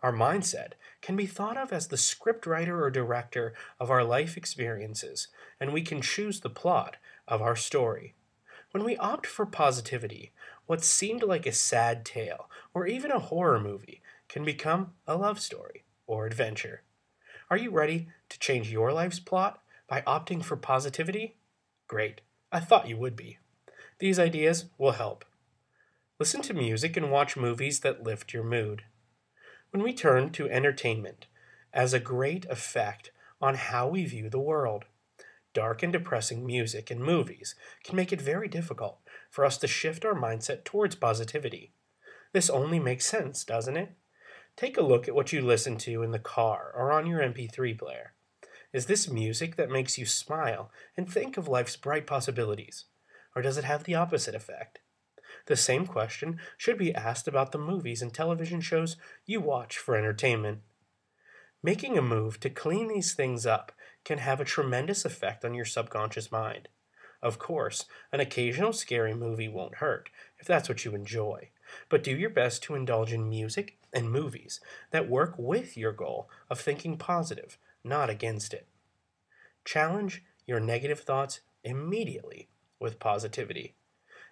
Our 0.02 0.12
mindset 0.12 0.72
can 1.00 1.16
be 1.16 1.26
thought 1.26 1.56
of 1.56 1.72
as 1.72 1.88
the 1.88 1.96
scriptwriter 1.96 2.80
or 2.80 2.90
director 2.90 3.54
of 3.80 3.90
our 3.90 4.04
life 4.04 4.36
experiences, 4.36 5.28
and 5.58 5.72
we 5.72 5.82
can 5.82 6.00
choose 6.00 6.40
the 6.40 6.50
plot 6.50 6.96
of 7.26 7.42
our 7.42 7.56
story. 7.56 8.14
When 8.70 8.84
we 8.84 8.96
opt 8.98 9.26
for 9.26 9.46
positivity, 9.46 10.32
what 10.66 10.84
seemed 10.84 11.22
like 11.22 11.46
a 11.46 11.52
sad 11.52 12.04
tale 12.04 12.48
or 12.72 12.86
even 12.86 13.10
a 13.10 13.18
horror 13.18 13.58
movie 13.58 14.02
can 14.28 14.44
become 14.44 14.92
a 15.06 15.16
love 15.16 15.40
story 15.40 15.82
or 16.06 16.26
adventure. 16.26 16.82
Are 17.50 17.56
you 17.56 17.70
ready 17.70 18.08
to 18.28 18.38
change 18.38 18.70
your 18.70 18.92
life's 18.92 19.20
plot 19.20 19.60
by 19.88 20.02
opting 20.02 20.44
for 20.44 20.56
positivity? 20.56 21.36
Great. 21.88 22.20
I 22.52 22.60
thought 22.60 22.88
you 22.88 22.96
would 22.96 23.16
be. 23.16 23.38
These 23.98 24.18
ideas 24.18 24.66
will 24.78 24.92
help. 24.92 25.24
Listen 26.18 26.40
to 26.42 26.54
music 26.54 26.96
and 26.96 27.10
watch 27.10 27.36
movies 27.36 27.80
that 27.80 28.02
lift 28.02 28.32
your 28.32 28.42
mood. 28.42 28.84
When 29.70 29.82
we 29.82 29.92
turn 29.92 30.30
to 30.30 30.48
entertainment 30.48 31.26
as 31.74 31.92
a 31.92 32.00
great 32.00 32.46
effect 32.46 33.10
on 33.40 33.54
how 33.54 33.88
we 33.88 34.06
view 34.06 34.30
the 34.30 34.40
world, 34.40 34.86
dark 35.52 35.82
and 35.82 35.92
depressing 35.92 36.46
music 36.46 36.90
and 36.90 37.00
movies 37.02 37.54
can 37.84 37.96
make 37.96 38.12
it 38.14 38.20
very 38.20 38.48
difficult 38.48 38.98
for 39.30 39.44
us 39.44 39.58
to 39.58 39.66
shift 39.66 40.06
our 40.06 40.14
mindset 40.14 40.64
towards 40.64 40.94
positivity. 40.94 41.72
This 42.32 42.48
only 42.48 42.78
makes 42.78 43.04
sense, 43.04 43.44
doesn't 43.44 43.76
it? 43.76 43.92
Take 44.56 44.78
a 44.78 44.82
look 44.82 45.06
at 45.06 45.14
what 45.14 45.34
you 45.34 45.42
listen 45.42 45.76
to 45.78 46.02
in 46.02 46.12
the 46.12 46.18
car 46.18 46.72
or 46.74 46.92
on 46.92 47.06
your 47.06 47.20
MP3 47.20 47.78
player. 47.78 48.14
Is 48.72 48.86
this 48.86 49.10
music 49.10 49.56
that 49.56 49.70
makes 49.70 49.98
you 49.98 50.06
smile 50.06 50.70
and 50.96 51.10
think 51.10 51.36
of 51.36 51.46
life's 51.46 51.76
bright 51.76 52.06
possibilities? 52.06 52.86
or 53.36 53.42
does 53.42 53.58
it 53.58 53.64
have 53.64 53.84
the 53.84 53.94
opposite 53.94 54.34
effect? 54.34 54.78
The 55.46 55.56
same 55.56 55.86
question 55.86 56.38
should 56.56 56.76
be 56.76 56.94
asked 56.94 57.28
about 57.28 57.52
the 57.52 57.58
movies 57.58 58.02
and 58.02 58.12
television 58.12 58.60
shows 58.60 58.96
you 59.24 59.40
watch 59.40 59.78
for 59.78 59.96
entertainment. 59.96 60.60
Making 61.62 61.96
a 61.96 62.02
move 62.02 62.38
to 62.40 62.50
clean 62.50 62.88
these 62.88 63.14
things 63.14 63.46
up 63.46 63.72
can 64.04 64.18
have 64.18 64.40
a 64.40 64.44
tremendous 64.44 65.04
effect 65.04 65.44
on 65.44 65.54
your 65.54 65.64
subconscious 65.64 66.30
mind. 66.30 66.68
Of 67.22 67.38
course, 67.38 67.86
an 68.12 68.20
occasional 68.20 68.72
scary 68.72 69.14
movie 69.14 69.48
won't 69.48 69.76
hurt, 69.76 70.10
if 70.38 70.46
that's 70.46 70.68
what 70.68 70.84
you 70.84 70.94
enjoy, 70.94 71.50
but 71.88 72.04
do 72.04 72.16
your 72.16 72.30
best 72.30 72.62
to 72.64 72.74
indulge 72.74 73.12
in 73.12 73.28
music 73.28 73.78
and 73.92 74.10
movies 74.10 74.60
that 74.90 75.08
work 75.08 75.34
with 75.38 75.76
your 75.76 75.92
goal 75.92 76.28
of 76.50 76.60
thinking 76.60 76.98
positive, 76.98 77.56
not 77.82 78.10
against 78.10 78.52
it. 78.52 78.68
Challenge 79.64 80.22
your 80.46 80.60
negative 80.60 81.00
thoughts 81.00 81.40
immediately 81.64 82.48
with 82.78 83.00
positivity. 83.00 83.75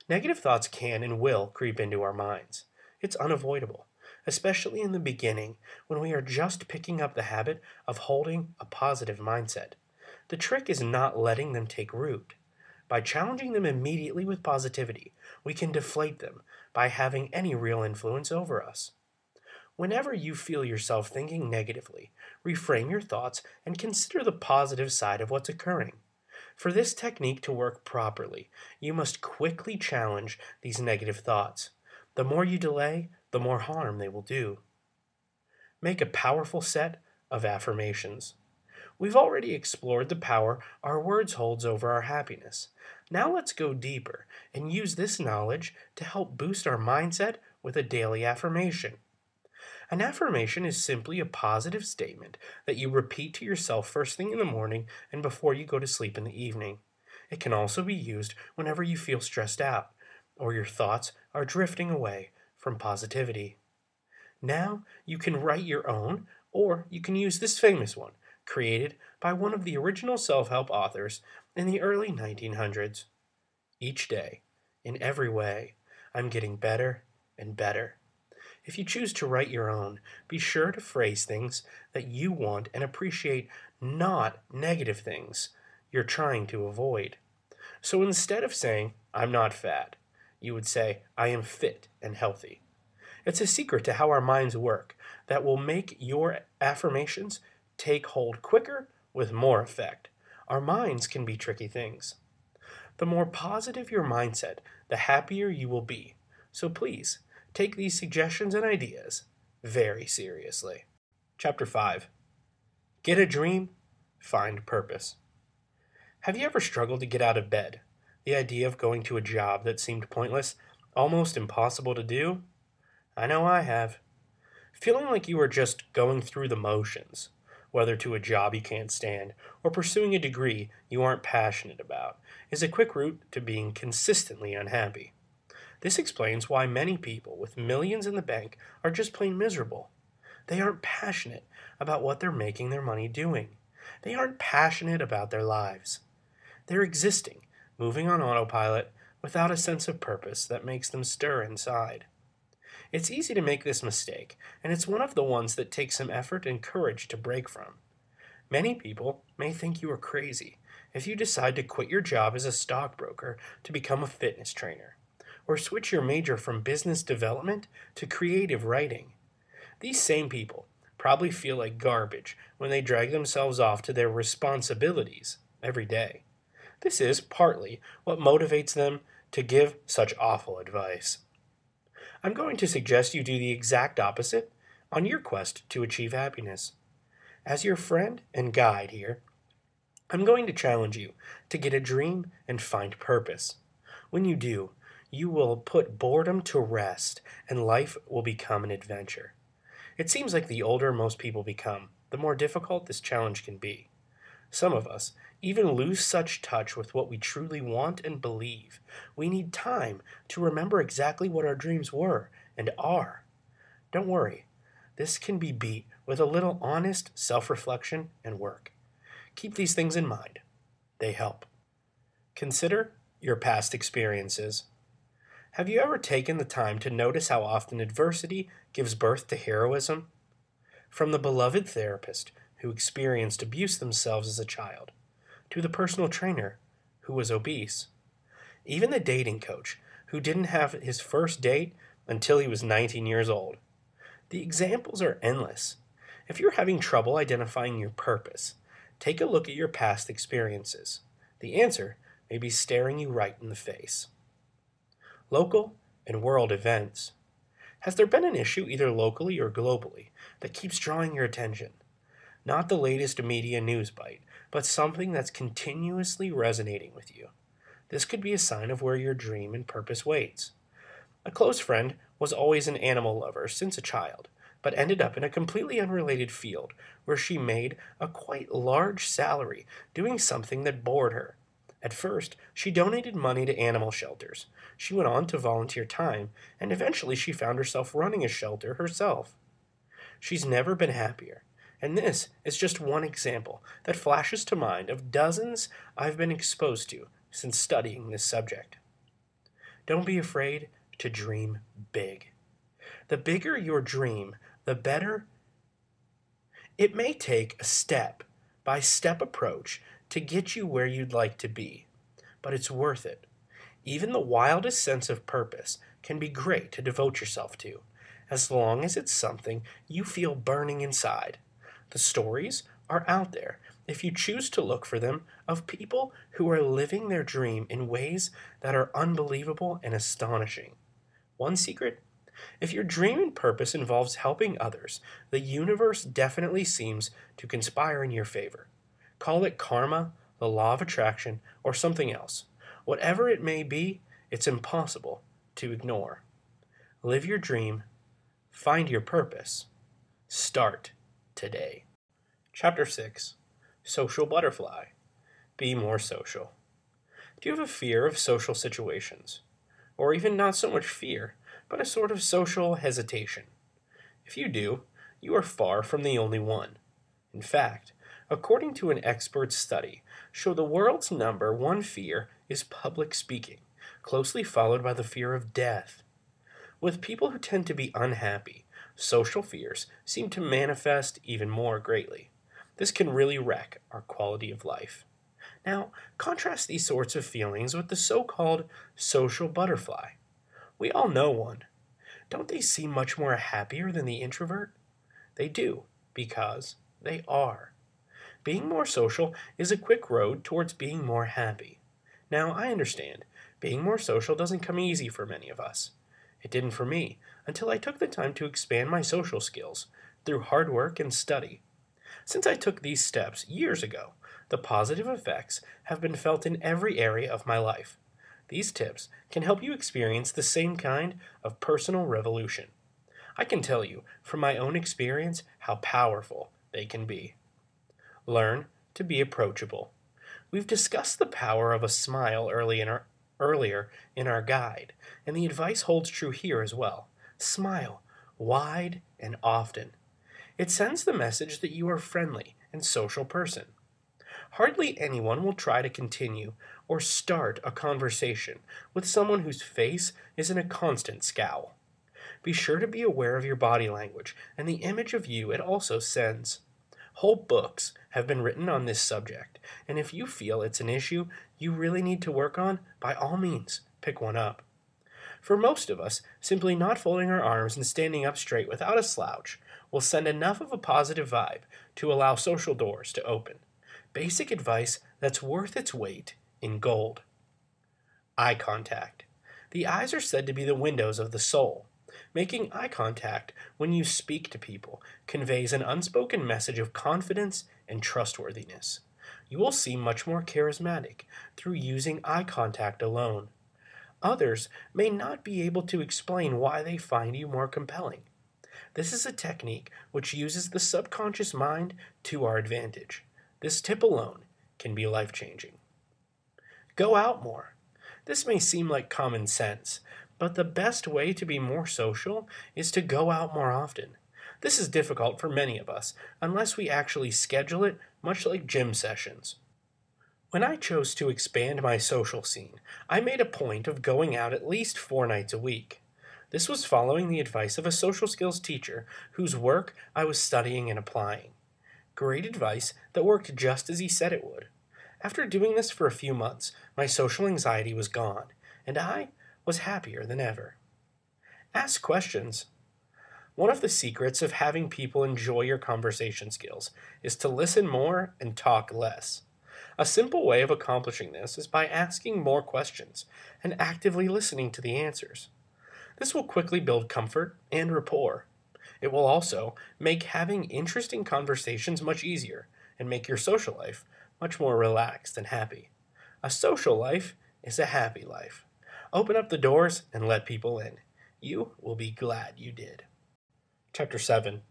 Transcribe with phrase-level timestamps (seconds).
[0.07, 2.65] Negative thoughts can and will creep into our minds.
[3.01, 3.87] It's unavoidable,
[4.27, 5.57] especially in the beginning
[5.87, 9.73] when we are just picking up the habit of holding a positive mindset.
[10.29, 12.35] The trick is not letting them take root.
[12.87, 16.43] By challenging them immediately with positivity, we can deflate them
[16.75, 18.91] by having any real influence over us.
[19.77, 22.13] Whenever you feel yourself thinking negatively,
[22.47, 25.95] reframe your thoughts and consider the positive side of what's occurring.
[26.55, 28.49] For this technique to work properly,
[28.81, 31.71] you must quickly challenge these negative thoughts.
[32.15, 34.59] The more you delay, the more harm they will do.
[35.83, 38.35] Make a powerful set of affirmations.
[38.99, 42.69] We've already explored the power our words holds over our happiness.
[43.11, 47.83] Now let's go deeper and use this knowledge to help boost our mindset with a
[47.83, 48.95] daily affirmation.
[49.95, 52.37] An affirmation is simply a positive statement
[52.67, 55.87] that you repeat to yourself first thing in the morning and before you go to
[55.87, 56.79] sleep in the evening.
[57.31, 59.93] It can also be used whenever you feel stressed out
[60.35, 63.59] or your thoughts are drifting away from positivity.
[64.43, 68.15] Now you can write your own, or you can use this famous one,
[68.47, 71.21] created by one of the original self help authors
[71.55, 73.05] in the early 1900s.
[73.79, 74.41] Each day,
[74.85, 75.75] in every way,
[76.13, 77.05] I'm getting better
[77.39, 77.99] and better.
[78.65, 82.69] If you choose to write your own, be sure to phrase things that you want
[82.73, 83.49] and appreciate,
[83.81, 85.51] not negative things
[85.93, 87.17] you're trying to avoid.
[87.81, 89.97] So instead of saying, I'm not fat,
[90.41, 92.63] you would say, I am fit and healthy.
[93.27, 97.41] It's a secret to how our minds work that will make your affirmations
[97.77, 100.09] take hold quicker with more effect.
[100.49, 102.17] Our minds can be tricky things.
[102.99, 106.15] The more positive your mindset, the happier you will be.
[106.53, 107.19] So please,
[107.55, 109.25] take these suggestions and ideas
[109.63, 110.85] very seriously.
[111.39, 112.09] Chapter 5
[113.03, 113.71] Get a dream,
[114.19, 115.17] find purpose.
[116.21, 117.81] Have you ever struggled to get out of bed?
[118.25, 120.57] The idea of going to a job that seemed pointless,
[120.97, 122.43] almost impossible to do?
[123.17, 123.99] I know I have.
[124.73, 127.29] Feeling like you are just going through the motions,
[127.71, 132.19] whether to a job you can't stand or pursuing a degree you aren't passionate about,
[132.51, 135.13] is a quick route to being consistently unhappy.
[135.85, 139.91] This explains why many people with millions in the bank are just plain miserable.
[140.47, 141.47] They aren't passionate
[141.79, 143.51] about what they're making their money doing.
[144.01, 146.01] They aren't passionate about their lives.
[146.69, 147.43] They're existing,
[147.77, 152.07] moving on autopilot, without a sense of purpose that makes them stir inside.
[152.91, 156.09] It's easy to make this mistake, and it's one of the ones that takes some
[156.09, 157.75] effort and courage to break from.
[158.49, 160.57] Many people may think you are crazy
[160.95, 164.97] if you decide to quit your job as a stockbroker to become a fitness trainer,
[165.47, 169.13] or switch your major from business development to creative writing.
[169.81, 170.67] These same people
[170.99, 176.23] probably feel like garbage when they drag themselves off to their responsibilities every day.
[176.81, 179.01] This is partly what motivates them
[179.33, 181.19] to give such awful advice.
[182.23, 184.53] I'm going to suggest you do the exact opposite
[184.91, 186.73] on your quest to achieve happiness.
[187.45, 189.21] As your friend and guide here,
[190.11, 191.13] I'm going to challenge you
[191.49, 193.57] to get a dream and find purpose.
[194.11, 194.71] When you do,
[195.15, 199.35] you will put boredom to rest and life will become an adventure.
[199.97, 203.91] It seems like the older most people become, the more difficult this challenge can be.
[204.51, 208.81] Some of us even lose such touch with what we truly want and believe.
[209.17, 213.25] We need time to remember exactly what our dreams were and are.
[213.93, 214.47] Don't worry,
[214.97, 218.73] this can be beat with a little honest self reflection and work.
[219.35, 220.41] Keep these things in mind,
[220.99, 221.47] they help.
[222.35, 224.65] Consider your past experiences.
[225.55, 230.09] Have you ever taken the time to notice how often adversity gives birth to heroism?
[230.91, 234.91] From the beloved therapist who experienced abuse themselves as a child,
[235.51, 236.59] to the personal trainer
[237.03, 237.87] who was obese,
[238.65, 241.77] even the dating coach who didn't have his first date
[242.09, 243.57] until he was 19 years old.
[244.31, 245.77] The examples are endless.
[246.27, 248.55] If you're having trouble identifying your purpose,
[248.99, 251.03] take a look at your past experiences.
[251.39, 251.97] The answer
[252.29, 254.09] may be staring you right in the face.
[255.35, 255.75] Local
[256.07, 257.11] and world events.
[257.81, 261.73] Has there been an issue, either locally or globally, that keeps drawing your attention?
[262.45, 264.21] Not the latest media news bite,
[264.53, 267.31] but something that's continuously resonating with you.
[267.89, 270.53] This could be a sign of where your dream and purpose waits.
[271.27, 274.29] A close friend was always an animal lover since a child,
[274.63, 276.75] but ended up in a completely unrelated field
[277.07, 281.35] where she made a quite large salary doing something that bored her.
[281.85, 284.47] At first, she donated money to animal shelters.
[284.75, 289.37] She went on to volunteer time, and eventually she found herself running a shelter herself.
[290.19, 291.45] She's never been happier,
[291.83, 296.89] and this is just one example that flashes to mind of dozens I've been exposed
[296.91, 298.79] to since studying this subject.
[299.85, 300.69] Don't be afraid
[300.99, 301.59] to dream
[301.93, 302.31] big.
[303.09, 305.27] The bigger your dream, the better.
[306.79, 308.25] It may take a step
[308.65, 311.87] by step approach to get you where you'd like to be,
[312.43, 313.27] but it's worth it.
[313.85, 317.81] Even the wildest sense of purpose can be great to devote yourself to,
[318.31, 321.39] as long as it's something you feel burning inside.
[321.91, 326.51] The stories are out there, if you choose to look for them, of people who
[326.51, 330.75] are living their dream in ways that are unbelievable and astonishing.
[331.37, 332.01] One secret?
[332.61, 338.11] If your dream and purpose involves helping others, the universe definitely seems to conspire in
[338.11, 338.67] your favor.
[339.25, 342.45] Call it karma, the law of attraction, or something else.
[342.85, 345.23] Whatever it may be, it's impossible
[345.55, 346.25] to ignore.
[347.03, 347.85] Live your dream,
[348.51, 349.65] find your purpose,
[350.29, 350.93] start
[351.35, 351.85] today.
[352.53, 353.37] Chapter 6
[353.83, 354.89] Social Butterfly
[355.57, 356.51] Be More Social.
[357.41, 359.41] Do you have a fear of social situations?
[359.97, 361.37] Or even not so much fear,
[361.71, 363.45] but a sort of social hesitation?
[364.27, 364.83] If you do,
[365.23, 366.77] you are far from the only one.
[367.33, 367.94] In fact,
[368.35, 373.59] according to an expert study, show the world's number one fear is public speaking,
[374.03, 376.03] closely followed by the fear of death.
[376.81, 378.65] With people who tend to be unhappy,
[378.97, 382.31] social fears seem to manifest even more greatly.
[382.77, 385.05] This can really wreck our quality of life.
[385.65, 388.65] Now, contrast these sorts of feelings with the so called
[388.97, 390.15] social butterfly.
[390.77, 391.63] We all know one.
[392.31, 394.75] Don't they seem much more happier than the introvert?
[395.37, 397.74] They do, because they are.
[398.45, 401.81] Being more social is a quick road towards being more happy.
[402.31, 403.25] Now, I understand,
[403.59, 405.93] being more social doesn't come easy for many of us.
[406.43, 409.87] It didn't for me until I took the time to expand my social skills
[410.27, 411.63] through hard work and study.
[412.27, 414.13] Since I took these steps years ago,
[414.51, 417.97] the positive effects have been felt in every area of my life.
[418.49, 422.67] These tips can help you experience the same kind of personal revolution.
[423.39, 427.37] I can tell you from my own experience how powerful they can be.
[428.27, 429.93] Learn to be approachable.
[430.51, 433.07] We've discussed the power of a smile early in our,
[433.41, 434.93] earlier in our guide,
[435.27, 437.09] and the advice holds true here as well.
[437.39, 438.03] Smile
[438.39, 439.93] wide and often.
[440.59, 443.65] It sends the message that you are a friendly and social person.
[444.53, 446.53] Hardly anyone will try to continue
[446.87, 448.61] or start a conversation
[448.93, 451.77] with someone whose face is in a constant scowl.
[452.43, 455.61] Be sure to be aware of your body language and the image of you it
[455.61, 456.61] also sends.
[457.15, 461.27] Whole books have been written on this subject, and if you feel it's an issue
[461.59, 464.63] you really need to work on, by all means, pick one up.
[465.41, 469.03] For most of us, simply not folding our arms and standing up straight without a
[469.03, 471.61] slouch will send enough of a positive vibe
[471.97, 473.57] to allow social doors to open.
[474.13, 477.23] Basic advice that's worth its weight in gold.
[478.37, 479.25] Eye contact.
[479.71, 481.87] The eyes are said to be the windows of the soul.
[482.35, 488.03] Making eye contact when you speak to people conveys an unspoken message of confidence and
[488.03, 489.01] trustworthiness.
[489.49, 491.23] You will seem much more charismatic
[491.57, 493.49] through using eye contact alone.
[494.21, 498.23] Others may not be able to explain why they find you more compelling.
[498.95, 501.95] This is a technique which uses the subconscious mind
[502.25, 503.25] to our advantage.
[503.61, 504.45] This tip alone
[504.79, 505.79] can be life changing.
[506.97, 507.75] Go out more.
[508.27, 510.01] This may seem like common sense,
[510.39, 514.17] but the best way to be more social is to go out more often.
[514.61, 518.95] This is difficult for many of us unless we actually schedule it, much like gym
[518.95, 519.57] sessions.
[520.51, 524.53] When I chose to expand my social scene, I made a point of going out
[524.53, 526.01] at least four nights a week.
[526.51, 530.89] This was following the advice of a social skills teacher whose work I was studying
[530.89, 531.51] and applying.
[532.15, 534.69] Great advice that worked just as he said it would.
[535.21, 538.45] After doing this for a few months, my social anxiety was gone,
[538.87, 539.31] and I
[539.65, 540.77] was happier than ever.
[541.75, 542.67] Ask questions.
[543.55, 546.91] One of the secrets of having people enjoy your conversation skills
[547.23, 549.43] is to listen more and talk less.
[549.97, 553.27] A simple way of accomplishing this is by asking more questions
[553.63, 555.49] and actively listening to the answers.
[556.19, 558.47] This will quickly build comfort and rapport.
[559.01, 564.05] It will also make having interesting conversations much easier and make your social life
[564.41, 565.91] much more relaxed and happy.
[566.43, 568.64] A social life is a happy life.
[569.15, 570.97] Open up the doors and let people in.
[571.41, 573.05] You will be glad you did.
[573.93, 574.63] Chapter 7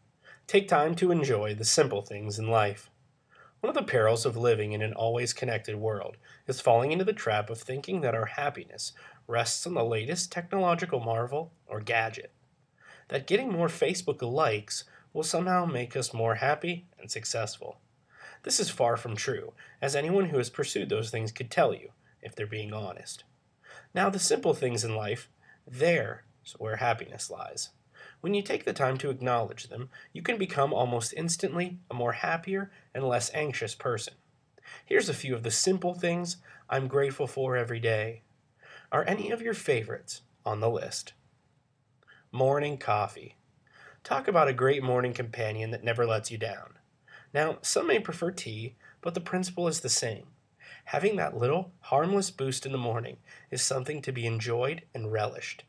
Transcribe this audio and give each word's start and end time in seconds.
Take 0.47 0.67
time 0.67 0.95
to 0.95 1.11
enjoy 1.11 1.55
the 1.55 1.63
simple 1.63 2.01
things 2.01 2.37
in 2.37 2.49
life. 2.49 2.89
One 3.61 3.69
of 3.69 3.73
the 3.73 3.89
perils 3.89 4.25
of 4.25 4.35
living 4.35 4.73
in 4.73 4.81
an 4.81 4.91
always 4.91 5.31
connected 5.31 5.77
world 5.77 6.17
is 6.45 6.59
falling 6.59 6.91
into 6.91 7.05
the 7.05 7.13
trap 7.13 7.49
of 7.49 7.61
thinking 7.61 8.01
that 8.01 8.13
our 8.13 8.25
happiness 8.25 8.91
rests 9.27 9.65
on 9.65 9.75
the 9.75 9.85
latest 9.85 10.29
technological 10.29 10.99
marvel 10.99 11.53
or 11.65 11.79
gadget. 11.79 12.33
That 13.07 13.27
getting 13.27 13.49
more 13.49 13.69
Facebook 13.69 14.21
likes 14.21 14.83
will 15.13 15.23
somehow 15.23 15.63
make 15.63 15.95
us 15.95 16.13
more 16.13 16.35
happy 16.35 16.87
and 16.99 17.09
successful. 17.09 17.79
This 18.43 18.59
is 18.59 18.69
far 18.69 18.97
from 18.97 19.15
true, 19.15 19.53
as 19.81 19.95
anyone 19.95 20.25
who 20.25 20.37
has 20.37 20.49
pursued 20.49 20.89
those 20.89 21.11
things 21.11 21.31
could 21.31 21.49
tell 21.49 21.73
you, 21.73 21.91
if 22.21 22.35
they're 22.35 22.45
being 22.45 22.73
honest. 22.73 23.23
Now, 23.93 24.09
the 24.09 24.19
simple 24.19 24.53
things 24.53 24.83
in 24.83 24.95
life, 24.95 25.29
there's 25.67 26.19
where 26.57 26.77
happiness 26.77 27.29
lies. 27.29 27.69
When 28.21 28.33
you 28.33 28.41
take 28.41 28.65
the 28.65 28.73
time 28.73 28.97
to 28.99 29.09
acknowledge 29.09 29.67
them, 29.67 29.89
you 30.13 30.21
can 30.21 30.37
become 30.37 30.73
almost 30.73 31.13
instantly 31.15 31.79
a 31.91 31.93
more 31.93 32.13
happier 32.13 32.71
and 32.93 33.03
less 33.03 33.29
anxious 33.33 33.75
person. 33.75 34.13
Here's 34.85 35.09
a 35.09 35.13
few 35.13 35.35
of 35.35 35.43
the 35.43 35.51
simple 35.51 35.93
things 35.93 36.37
I'm 36.69 36.87
grateful 36.87 37.27
for 37.27 37.55
every 37.55 37.79
day. 37.79 38.21
Are 38.91 39.03
any 39.07 39.29
of 39.31 39.41
your 39.41 39.53
favorites 39.53 40.21
on 40.45 40.59
the 40.59 40.69
list? 40.69 41.13
Morning 42.31 42.77
coffee. 42.77 43.35
Talk 44.03 44.27
about 44.27 44.47
a 44.47 44.53
great 44.53 44.83
morning 44.83 45.13
companion 45.13 45.71
that 45.71 45.83
never 45.83 46.05
lets 46.05 46.31
you 46.31 46.37
down. 46.37 46.79
Now, 47.33 47.57
some 47.61 47.87
may 47.87 47.99
prefer 47.99 48.31
tea, 48.31 48.75
but 49.01 49.13
the 49.13 49.21
principle 49.21 49.67
is 49.67 49.81
the 49.81 49.89
same. 49.89 50.27
Having 50.85 51.15
that 51.15 51.37
little, 51.37 51.71
harmless 51.79 52.29
boost 52.31 52.65
in 52.65 52.71
the 52.71 52.77
morning 52.77 53.17
is 53.49 53.61
something 53.61 54.01
to 54.01 54.11
be 54.11 54.25
enjoyed 54.25 54.83
and 54.93 55.11
relished. 55.11 55.63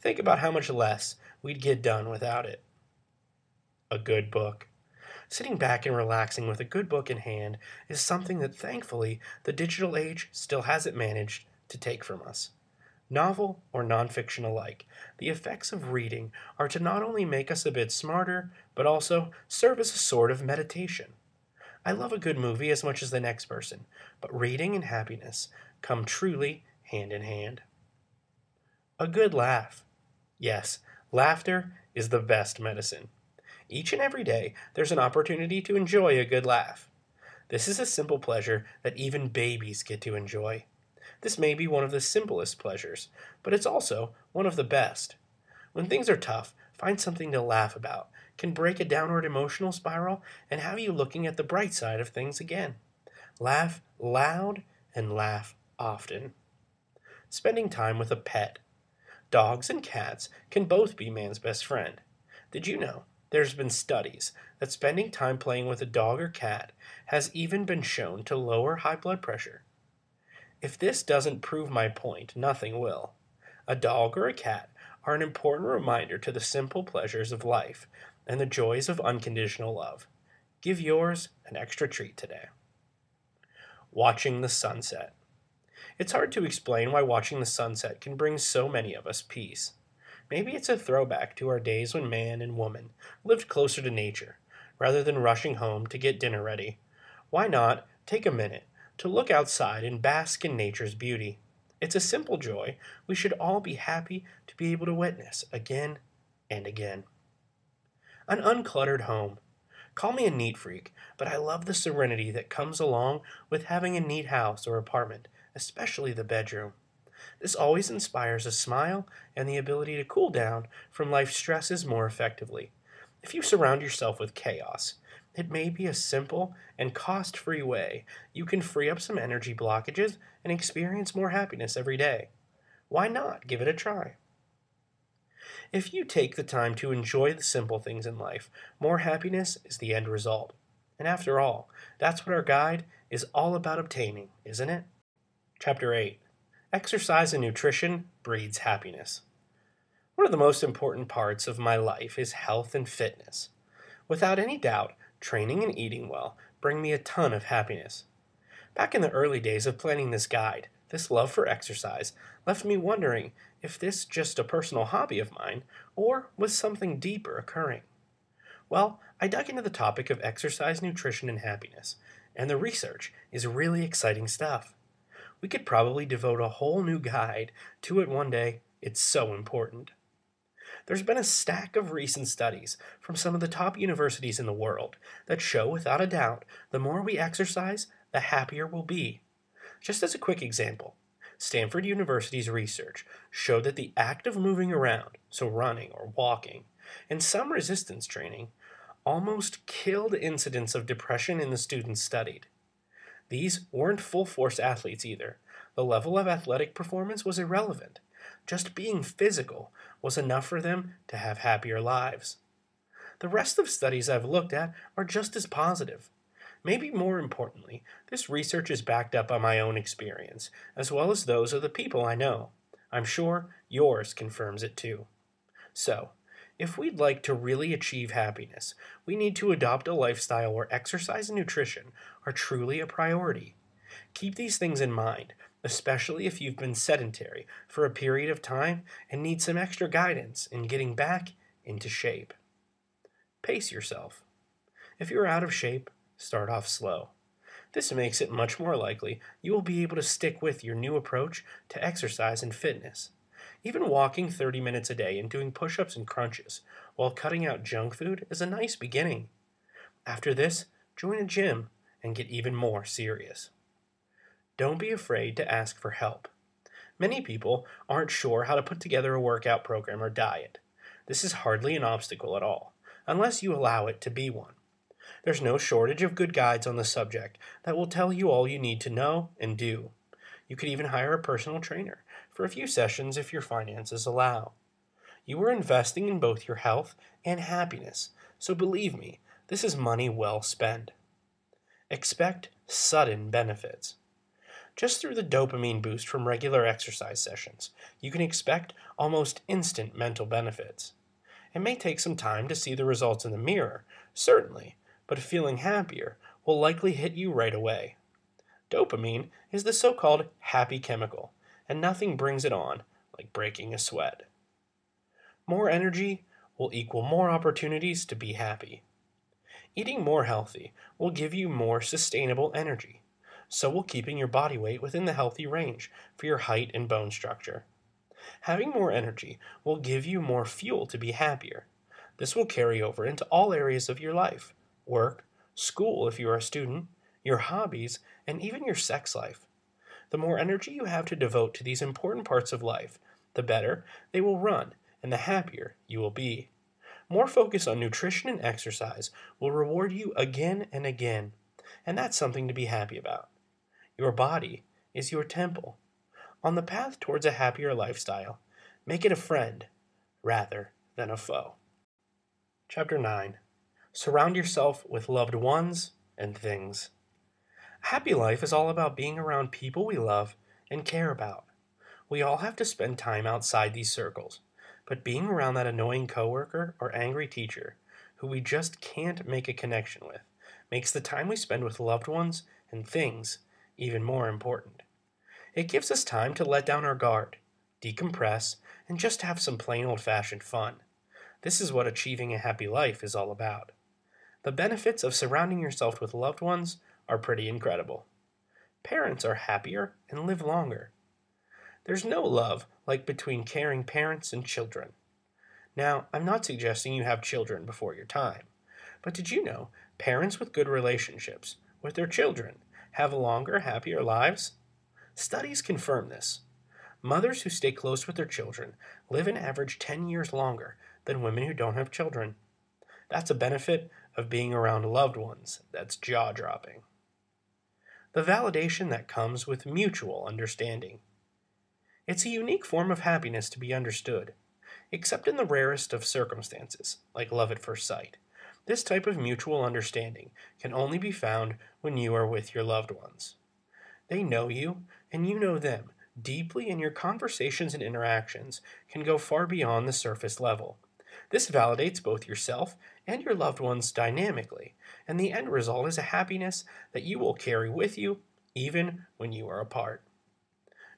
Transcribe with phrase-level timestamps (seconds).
[0.00, 2.62] Think about how much less we'd get done without it.
[3.90, 4.68] A good book.
[5.28, 9.52] Sitting back and relaxing with a good book in hand is something that thankfully the
[9.52, 12.50] digital age still hasn't managed to take from us.
[13.08, 14.86] Novel or nonfiction alike,
[15.18, 19.30] the effects of reading are to not only make us a bit smarter, but also
[19.48, 21.12] serve as a sort of meditation.
[21.84, 23.86] I love a good movie as much as the next person,
[24.20, 25.48] but reading and happiness
[25.80, 27.62] come truly hand in hand.
[28.98, 29.84] A good laugh.
[30.38, 33.08] Yes, laughter is the best medicine.
[33.68, 36.88] Each and every day, there's an opportunity to enjoy a good laugh.
[37.48, 40.64] This is a simple pleasure that even babies get to enjoy.
[41.22, 43.08] This may be one of the simplest pleasures,
[43.42, 45.16] but it's also one of the best.
[45.72, 50.22] When things are tough, find something to laugh about can break a downward emotional spiral
[50.50, 52.74] and have you looking at the bright side of things again.
[53.38, 54.62] Laugh loud
[54.94, 56.32] and laugh often.
[57.28, 58.58] Spending time with a pet.
[59.30, 62.00] Dogs and cats can both be man's best friend.
[62.50, 66.72] Did you know there's been studies that spending time playing with a dog or cat
[67.06, 69.64] has even been shown to lower high blood pressure?
[70.62, 73.12] If this doesn't prove my point, nothing will.
[73.68, 74.70] A dog or a cat
[75.10, 77.88] are an important reminder to the simple pleasures of life
[78.28, 80.06] and the joys of unconditional love.
[80.60, 82.46] Give yours an extra treat today.
[83.90, 85.14] Watching the sunset.
[85.98, 89.72] It's hard to explain why watching the sunset can bring so many of us peace.
[90.30, 92.90] Maybe it's a throwback to our days when man and woman
[93.24, 94.36] lived closer to nature,
[94.78, 96.78] rather than rushing home to get dinner ready.
[97.30, 98.68] Why not take a minute
[98.98, 101.40] to look outside and bask in nature's beauty?
[101.80, 105.98] It's a simple joy we should all be happy to be able to witness again
[106.50, 107.04] and again.
[108.28, 109.38] An uncluttered home.
[109.94, 113.96] Call me a neat freak, but I love the serenity that comes along with having
[113.96, 116.74] a neat house or apartment, especially the bedroom.
[117.40, 122.06] This always inspires a smile and the ability to cool down from life's stresses more
[122.06, 122.72] effectively.
[123.22, 124.94] If you surround yourself with chaos,
[125.34, 129.54] it may be a simple and cost free way you can free up some energy
[129.54, 132.28] blockages and experience more happiness every day.
[132.88, 134.16] Why not give it a try?
[135.72, 139.78] If you take the time to enjoy the simple things in life, more happiness is
[139.78, 140.52] the end result.
[140.98, 144.84] And after all, that's what our guide is all about obtaining, isn't it?
[145.60, 146.18] Chapter 8
[146.72, 149.22] Exercise and Nutrition Breeds Happiness.
[150.16, 153.50] One of the most important parts of my life is health and fitness.
[154.08, 158.04] Without any doubt, training and eating well bring me a ton of happiness.
[158.74, 162.12] Back in the early days of planning this guide, this love for exercise
[162.46, 165.62] left me wondering if this just a personal hobby of mine
[165.96, 167.82] or was something deeper occurring.
[168.68, 171.96] Well, I dug into the topic of exercise, nutrition, and happiness,
[172.36, 174.74] and the research is really exciting stuff.
[175.40, 177.52] We could probably devote a whole new guide
[177.82, 178.60] to it one day.
[178.80, 179.90] It's so important.
[180.86, 184.52] There's been a stack of recent studies from some of the top universities in the
[184.52, 189.20] world that show without a doubt the more we exercise, the happier we'll be.
[189.80, 190.96] Just as a quick example,
[191.38, 196.64] Stanford University's research showed that the act of moving around, so running or walking,
[197.08, 198.48] and some resistance training,
[199.06, 202.46] almost killed incidents of depression in the students studied.
[203.30, 205.38] These weren't full force athletes either.
[205.76, 208.00] The level of athletic performance was irrelevant.
[208.50, 209.70] Just being physical
[210.02, 212.38] was enough for them to have happier lives.
[213.20, 216.10] The rest of studies I've looked at are just as positive.
[216.64, 221.26] Maybe more importantly, this research is backed up by my own experience, as well as
[221.26, 222.48] those of the people I know.
[222.90, 225.06] I'm sure yours confirms it too.
[225.72, 226.08] So,
[226.58, 228.74] if we'd like to really achieve happiness,
[229.06, 231.92] we need to adopt a lifestyle where exercise and nutrition
[232.26, 233.54] are truly a priority.
[234.12, 238.82] Keep these things in mind, especially if you've been sedentary for a period of time
[239.10, 241.32] and need some extra guidance in getting back
[241.64, 242.32] into shape.
[243.42, 244.22] Pace yourself.
[244.98, 247.10] If you're out of shape, start off slow.
[247.72, 250.96] This makes it much more likely you will be able to stick with your new
[250.96, 253.10] approach to exercise and fitness.
[253.62, 256.62] Even walking 30 minutes a day and doing push ups and crunches
[256.96, 259.28] while cutting out junk food is a nice beginning.
[260.06, 261.68] After this, join a gym
[262.02, 263.50] and get even more serious.
[264.60, 266.28] Don't be afraid to ask for help.
[266.98, 270.58] Many people aren't sure how to put together a workout program or diet.
[271.06, 272.74] This is hardly an obstacle at all,
[273.06, 274.52] unless you allow it to be one.
[275.24, 278.58] There's no shortage of good guides on the subject that will tell you all you
[278.58, 279.92] need to know and do.
[280.46, 284.52] You could even hire a personal trainer for a few sessions if your finances allow.
[285.24, 286.94] You are investing in both your health
[287.24, 290.90] and happiness, so believe me, this is money well spent.
[291.90, 293.94] Expect sudden benefits.
[294.80, 297.68] Just through the dopamine boost from regular exercise sessions,
[298.00, 300.94] you can expect almost instant mental benefits.
[301.54, 305.58] It may take some time to see the results in the mirror, certainly, but feeling
[305.58, 306.16] happier
[306.46, 307.96] will likely hit you right away.
[308.70, 311.34] Dopamine is the so called happy chemical,
[311.68, 312.82] and nothing brings it on
[313.18, 314.22] like breaking a sweat.
[315.46, 316.24] More energy
[316.56, 318.82] will equal more opportunities to be happy.
[319.76, 322.99] Eating more healthy will give you more sustainable energy.
[323.52, 327.10] So will keeping your body weight within the healthy range for your height and bone
[327.10, 327.64] structure.
[328.42, 331.66] Having more energy will give you more fuel to be happier.
[332.18, 334.54] This will carry over into all areas of your life,
[334.86, 336.86] work, school if you are a student,
[337.24, 339.44] your hobbies, and even your sex life.
[340.10, 343.00] The more energy you have to devote to these important parts of life,
[343.34, 346.50] the better they will run and the happier you will be.
[347.08, 349.10] More focus on nutrition and exercise
[349.40, 351.32] will reward you again and again,
[351.84, 353.28] and that's something to be happy about.
[354.00, 355.76] Your body is your temple.
[356.42, 358.40] On the path towards a happier lifestyle,
[358.86, 359.66] make it a friend
[360.22, 361.56] rather than a foe.
[362.66, 363.36] Chapter 9
[363.92, 366.88] Surround yourself with loved ones and things.
[367.84, 370.34] A happy life is all about being around people we love
[370.70, 371.44] and care about.
[372.08, 374.40] We all have to spend time outside these circles,
[374.88, 377.76] but being around that annoying coworker or angry teacher
[378.16, 380.22] who we just can't make a connection with
[380.70, 383.40] makes the time we spend with loved ones and things
[383.80, 384.82] even more important.
[385.54, 387.38] It gives us time to let down our guard,
[387.82, 388.56] decompress,
[388.88, 390.76] and just have some plain old fashioned fun.
[391.42, 393.72] This is what achieving a happy life is all about.
[394.42, 396.76] The benefits of surrounding yourself with loved ones
[397.08, 398.06] are pretty incredible.
[398.82, 400.92] Parents are happier and live longer.
[401.84, 404.92] There's no love like between caring parents and children.
[405.76, 408.42] Now, I'm not suggesting you have children before your time,
[409.02, 412.58] But did you know parents with good relationships with their children
[412.92, 414.52] have longer, happier lives?
[415.14, 416.40] Studies confirm this.
[417.02, 418.74] Mothers who stay close with their children
[419.08, 422.34] live an average 10 years longer than women who don't have children.
[423.08, 426.82] That's a benefit of being around loved ones that's jaw dropping.
[428.12, 430.98] The validation that comes with mutual understanding.
[432.06, 434.34] It's a unique form of happiness to be understood,
[434.92, 438.16] except in the rarest of circumstances, like love at first sight.
[438.66, 442.90] This type of mutual understanding can only be found when you are with your loved
[442.90, 443.36] ones.
[444.08, 449.18] They know you, and you know them deeply, and your conversations and interactions can go
[449.18, 450.76] far beyond the surface level.
[451.30, 454.74] This validates both yourself and your loved ones dynamically,
[455.06, 458.18] and the end result is a happiness that you will carry with you
[458.54, 460.02] even when you are apart.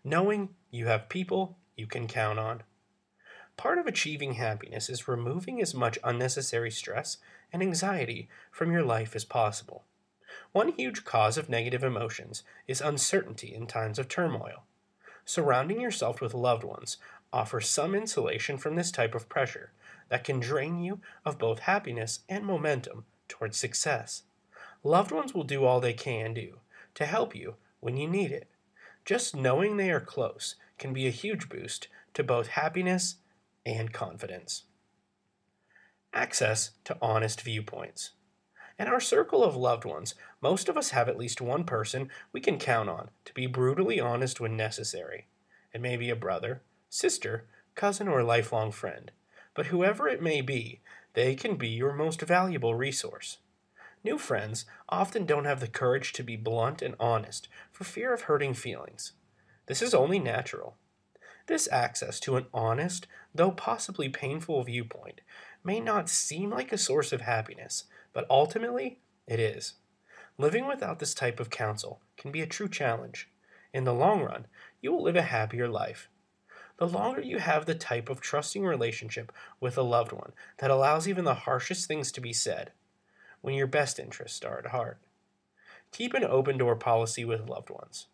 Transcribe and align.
Knowing 0.04 0.50
you 0.70 0.86
have 0.86 1.08
people 1.08 1.56
you 1.76 1.86
can 1.86 2.06
count 2.06 2.38
on. 2.38 2.62
Part 3.62 3.78
of 3.78 3.86
achieving 3.86 4.32
happiness 4.32 4.90
is 4.90 5.06
removing 5.06 5.62
as 5.62 5.72
much 5.72 5.96
unnecessary 6.02 6.72
stress 6.72 7.18
and 7.52 7.62
anxiety 7.62 8.28
from 8.50 8.72
your 8.72 8.82
life 8.82 9.14
as 9.14 9.24
possible. 9.24 9.84
One 10.50 10.72
huge 10.72 11.04
cause 11.04 11.38
of 11.38 11.48
negative 11.48 11.84
emotions 11.84 12.42
is 12.66 12.80
uncertainty 12.80 13.54
in 13.54 13.68
times 13.68 14.00
of 14.00 14.08
turmoil. 14.08 14.64
Surrounding 15.24 15.80
yourself 15.80 16.20
with 16.20 16.34
loved 16.34 16.64
ones 16.64 16.96
offers 17.32 17.68
some 17.68 17.94
insulation 17.94 18.58
from 18.58 18.74
this 18.74 18.90
type 18.90 19.14
of 19.14 19.28
pressure 19.28 19.70
that 20.08 20.24
can 20.24 20.40
drain 20.40 20.82
you 20.82 20.98
of 21.24 21.38
both 21.38 21.60
happiness 21.60 22.18
and 22.28 22.44
momentum 22.44 23.04
towards 23.28 23.56
success. 23.56 24.24
Loved 24.82 25.12
ones 25.12 25.34
will 25.34 25.44
do 25.44 25.64
all 25.64 25.78
they 25.78 25.92
can 25.92 26.34
do 26.34 26.56
to 26.96 27.06
help 27.06 27.32
you 27.32 27.54
when 27.78 27.96
you 27.96 28.08
need 28.08 28.32
it. 28.32 28.48
Just 29.04 29.36
knowing 29.36 29.76
they 29.76 29.92
are 29.92 30.00
close 30.00 30.56
can 30.78 30.92
be 30.92 31.06
a 31.06 31.10
huge 31.10 31.48
boost 31.48 31.86
to 32.14 32.24
both 32.24 32.48
happiness 32.48 33.18
and 33.64 33.92
confidence. 33.92 34.64
Access 36.14 36.72
to 36.84 36.96
honest 37.00 37.40
viewpoints. 37.40 38.10
In 38.78 38.88
our 38.88 39.00
circle 39.00 39.44
of 39.44 39.54
loved 39.54 39.84
ones, 39.84 40.14
most 40.40 40.68
of 40.68 40.76
us 40.76 40.90
have 40.90 41.08
at 41.08 41.18
least 41.18 41.40
one 41.40 41.64
person 41.64 42.08
we 42.32 42.40
can 42.40 42.58
count 42.58 42.88
on 42.88 43.10
to 43.24 43.34
be 43.34 43.46
brutally 43.46 44.00
honest 44.00 44.40
when 44.40 44.56
necessary. 44.56 45.28
It 45.72 45.80
may 45.80 45.96
be 45.96 46.10
a 46.10 46.16
brother, 46.16 46.62
sister, 46.88 47.46
cousin, 47.74 48.08
or 48.08 48.22
lifelong 48.22 48.72
friend, 48.72 49.10
but 49.54 49.66
whoever 49.66 50.08
it 50.08 50.22
may 50.22 50.40
be, 50.40 50.80
they 51.14 51.34
can 51.34 51.56
be 51.56 51.68
your 51.68 51.92
most 51.92 52.20
valuable 52.22 52.74
resource. 52.74 53.38
New 54.04 54.18
friends 54.18 54.64
often 54.88 55.26
don't 55.26 55.44
have 55.44 55.60
the 55.60 55.68
courage 55.68 56.12
to 56.14 56.22
be 56.22 56.36
blunt 56.36 56.82
and 56.82 56.96
honest 56.98 57.48
for 57.70 57.84
fear 57.84 58.12
of 58.12 58.22
hurting 58.22 58.54
feelings. 58.54 59.12
This 59.66 59.80
is 59.80 59.94
only 59.94 60.18
natural. 60.18 60.76
This 61.46 61.68
access 61.72 62.20
to 62.20 62.36
an 62.36 62.46
honest, 62.54 63.06
though 63.34 63.50
possibly 63.50 64.08
painful 64.08 64.62
viewpoint 64.62 65.20
may 65.64 65.80
not 65.80 66.08
seem 66.08 66.50
like 66.50 66.72
a 66.72 66.78
source 66.78 67.12
of 67.12 67.22
happiness, 67.22 67.84
but 68.12 68.26
ultimately 68.30 69.00
it 69.26 69.40
is. 69.40 69.74
Living 70.38 70.66
without 70.66 70.98
this 70.98 71.14
type 71.14 71.40
of 71.40 71.50
counsel 71.50 72.00
can 72.16 72.30
be 72.30 72.40
a 72.40 72.46
true 72.46 72.68
challenge. 72.68 73.28
In 73.72 73.84
the 73.84 73.92
long 73.92 74.22
run, 74.22 74.46
you 74.80 74.92
will 74.92 75.02
live 75.02 75.16
a 75.16 75.22
happier 75.22 75.68
life. 75.68 76.08
The 76.78 76.88
longer 76.88 77.20
you 77.20 77.38
have 77.38 77.66
the 77.66 77.74
type 77.74 78.08
of 78.08 78.20
trusting 78.20 78.64
relationship 78.64 79.32
with 79.60 79.76
a 79.76 79.82
loved 79.82 80.12
one 80.12 80.32
that 80.58 80.70
allows 80.70 81.06
even 81.06 81.24
the 81.24 81.34
harshest 81.34 81.86
things 81.86 82.10
to 82.12 82.20
be 82.20 82.32
said, 82.32 82.72
when 83.40 83.54
your 83.54 83.66
best 83.66 83.98
interests 83.98 84.44
are 84.44 84.58
at 84.58 84.66
heart. 84.66 84.98
Keep 85.90 86.14
an 86.14 86.24
open 86.24 86.56
door 86.58 86.76
policy 86.76 87.24
with 87.24 87.48
loved 87.48 87.70
ones. 87.70 88.06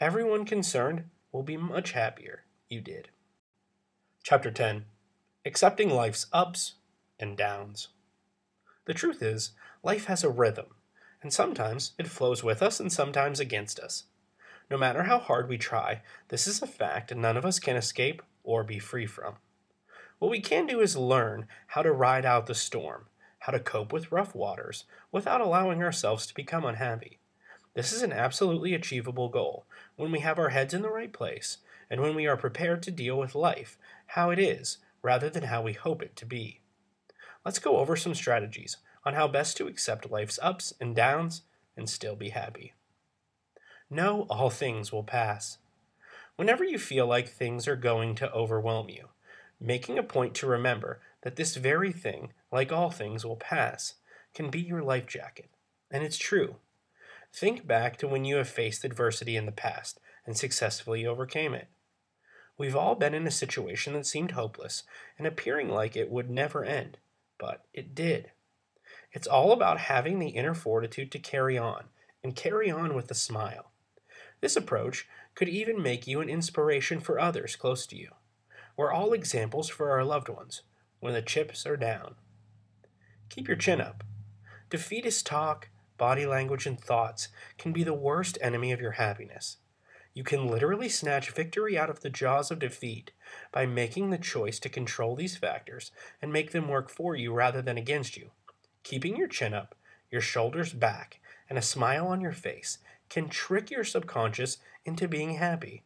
Everyone 0.00 0.44
concerned 0.44 1.04
will 1.32 1.42
be 1.42 1.56
much 1.56 1.92
happier 1.92 2.44
you 2.68 2.80
did. 2.82 3.08
Chapter 4.22 4.50
10 4.50 4.84
Accepting 5.46 5.88
Life's 5.88 6.26
Ups 6.34 6.74
and 7.18 7.36
Downs. 7.36 7.88
The 8.84 8.92
truth 8.92 9.22
is, 9.22 9.52
life 9.82 10.04
has 10.04 10.22
a 10.22 10.28
rhythm, 10.28 10.66
and 11.22 11.32
sometimes 11.32 11.92
it 11.98 12.08
flows 12.08 12.44
with 12.44 12.62
us 12.62 12.78
and 12.78 12.92
sometimes 12.92 13.40
against 13.40 13.80
us. 13.80 14.04
No 14.70 14.76
matter 14.76 15.04
how 15.04 15.18
hard 15.18 15.48
we 15.48 15.56
try, 15.56 16.02
this 16.28 16.46
is 16.46 16.60
a 16.60 16.66
fact 16.66 17.14
none 17.14 17.38
of 17.38 17.46
us 17.46 17.58
can 17.58 17.76
escape 17.76 18.22
or 18.44 18.62
be 18.62 18.78
free 18.78 19.06
from. 19.06 19.36
What 20.18 20.30
we 20.30 20.40
can 20.40 20.66
do 20.66 20.80
is 20.80 20.96
learn 20.96 21.46
how 21.68 21.80
to 21.82 21.92
ride 21.92 22.26
out 22.26 22.46
the 22.46 22.54
storm, 22.54 23.06
how 23.40 23.52
to 23.52 23.60
cope 23.60 23.94
with 23.94 24.12
rough 24.12 24.34
waters 24.34 24.84
without 25.10 25.40
allowing 25.40 25.82
ourselves 25.82 26.26
to 26.26 26.34
become 26.34 26.66
unhappy. 26.66 27.18
This 27.72 27.94
is 27.94 28.02
an 28.02 28.12
absolutely 28.12 28.74
achievable 28.74 29.30
goal 29.30 29.64
when 29.96 30.12
we 30.12 30.20
have 30.20 30.38
our 30.38 30.50
heads 30.50 30.74
in 30.74 30.82
the 30.82 30.90
right 30.90 31.12
place 31.12 31.58
and 31.90 32.00
when 32.00 32.14
we 32.14 32.26
are 32.26 32.36
prepared 32.36 32.82
to 32.82 32.90
deal 32.90 33.18
with 33.18 33.34
life 33.34 33.78
how 34.08 34.30
it 34.30 34.38
is 34.38 34.78
rather 35.02 35.30
than 35.30 35.44
how 35.44 35.62
we 35.62 35.72
hope 35.72 36.02
it 36.02 36.16
to 36.16 36.26
be. 36.26 36.60
Let's 37.44 37.58
go 37.58 37.76
over 37.76 37.96
some 37.96 38.14
strategies 38.14 38.76
on 39.04 39.14
how 39.14 39.28
best 39.28 39.56
to 39.56 39.66
accept 39.66 40.10
life's 40.10 40.38
ups 40.42 40.74
and 40.80 40.94
downs 40.94 41.42
and 41.76 41.88
still 41.88 42.16
be 42.16 42.30
happy. 42.30 42.74
Know 43.88 44.26
all 44.28 44.50
things 44.50 44.92
will 44.92 45.04
pass. 45.04 45.58
Whenever 46.36 46.62
you 46.62 46.78
feel 46.78 47.06
like 47.06 47.28
things 47.28 47.66
are 47.66 47.76
going 47.76 48.14
to 48.16 48.32
overwhelm 48.32 48.88
you, 48.90 49.08
making 49.60 49.98
a 49.98 50.02
point 50.02 50.34
to 50.34 50.46
remember 50.46 51.00
that 51.22 51.36
this 51.36 51.56
very 51.56 51.92
thing, 51.92 52.32
like 52.52 52.70
all 52.70 52.90
things, 52.90 53.24
will 53.24 53.36
pass, 53.36 53.94
can 54.34 54.50
be 54.50 54.60
your 54.60 54.82
life 54.82 55.06
jacket. 55.06 55.48
And 55.90 56.04
it's 56.04 56.18
true. 56.18 56.56
Think 57.32 57.66
back 57.66 57.96
to 57.98 58.08
when 58.08 58.24
you 58.24 58.36
have 58.36 58.48
faced 58.48 58.84
adversity 58.84 59.36
in 59.36 59.46
the 59.46 59.52
past 59.52 60.00
and 60.26 60.36
successfully 60.36 61.06
overcame 61.06 61.54
it. 61.54 61.68
We've 62.58 62.76
all 62.76 62.96
been 62.96 63.14
in 63.14 63.26
a 63.26 63.30
situation 63.30 63.92
that 63.92 64.04
seemed 64.04 64.32
hopeless 64.32 64.82
and 65.16 65.26
appearing 65.26 65.68
like 65.68 65.96
it 65.96 66.10
would 66.10 66.28
never 66.28 66.64
end, 66.64 66.98
but 67.38 67.64
it 67.72 67.94
did. 67.94 68.32
It's 69.12 69.28
all 69.28 69.52
about 69.52 69.78
having 69.78 70.18
the 70.18 70.30
inner 70.30 70.54
fortitude 70.54 71.12
to 71.12 71.20
carry 71.20 71.56
on, 71.56 71.84
and 72.22 72.34
carry 72.34 72.68
on 72.68 72.94
with 72.94 73.10
a 73.10 73.14
smile. 73.14 73.70
This 74.40 74.56
approach 74.56 75.08
could 75.36 75.48
even 75.48 75.80
make 75.80 76.06
you 76.06 76.20
an 76.20 76.28
inspiration 76.28 77.00
for 77.00 77.20
others 77.20 77.54
close 77.54 77.86
to 77.86 77.96
you. 77.96 78.10
We're 78.76 78.92
all 78.92 79.12
examples 79.12 79.68
for 79.68 79.90
our 79.90 80.04
loved 80.04 80.28
ones 80.28 80.62
when 81.00 81.14
the 81.14 81.22
chips 81.22 81.64
are 81.64 81.76
down. 81.76 82.16
Keep 83.28 83.46
your 83.46 83.56
chin 83.56 83.80
up. 83.80 84.02
Defeatist 84.68 85.26
talk, 85.26 85.68
body 85.96 86.26
language, 86.26 86.66
and 86.66 86.78
thoughts 86.78 87.28
can 87.56 87.72
be 87.72 87.84
the 87.84 87.94
worst 87.94 88.36
enemy 88.40 88.72
of 88.72 88.80
your 88.80 88.92
happiness. 88.92 89.58
You 90.18 90.24
can 90.24 90.48
literally 90.48 90.88
snatch 90.88 91.30
victory 91.30 91.78
out 91.78 91.88
of 91.88 92.00
the 92.00 92.10
jaws 92.10 92.50
of 92.50 92.58
defeat 92.58 93.12
by 93.52 93.66
making 93.66 94.10
the 94.10 94.18
choice 94.18 94.58
to 94.58 94.68
control 94.68 95.14
these 95.14 95.36
factors 95.36 95.92
and 96.20 96.32
make 96.32 96.50
them 96.50 96.66
work 96.66 96.90
for 96.90 97.14
you 97.14 97.32
rather 97.32 97.62
than 97.62 97.78
against 97.78 98.16
you. 98.16 98.32
Keeping 98.82 99.16
your 99.16 99.28
chin 99.28 99.54
up, 99.54 99.76
your 100.10 100.20
shoulders 100.20 100.72
back, 100.72 101.20
and 101.48 101.56
a 101.56 101.62
smile 101.62 102.08
on 102.08 102.20
your 102.20 102.32
face 102.32 102.78
can 103.08 103.28
trick 103.28 103.70
your 103.70 103.84
subconscious 103.84 104.58
into 104.84 105.06
being 105.06 105.34
happy. 105.34 105.84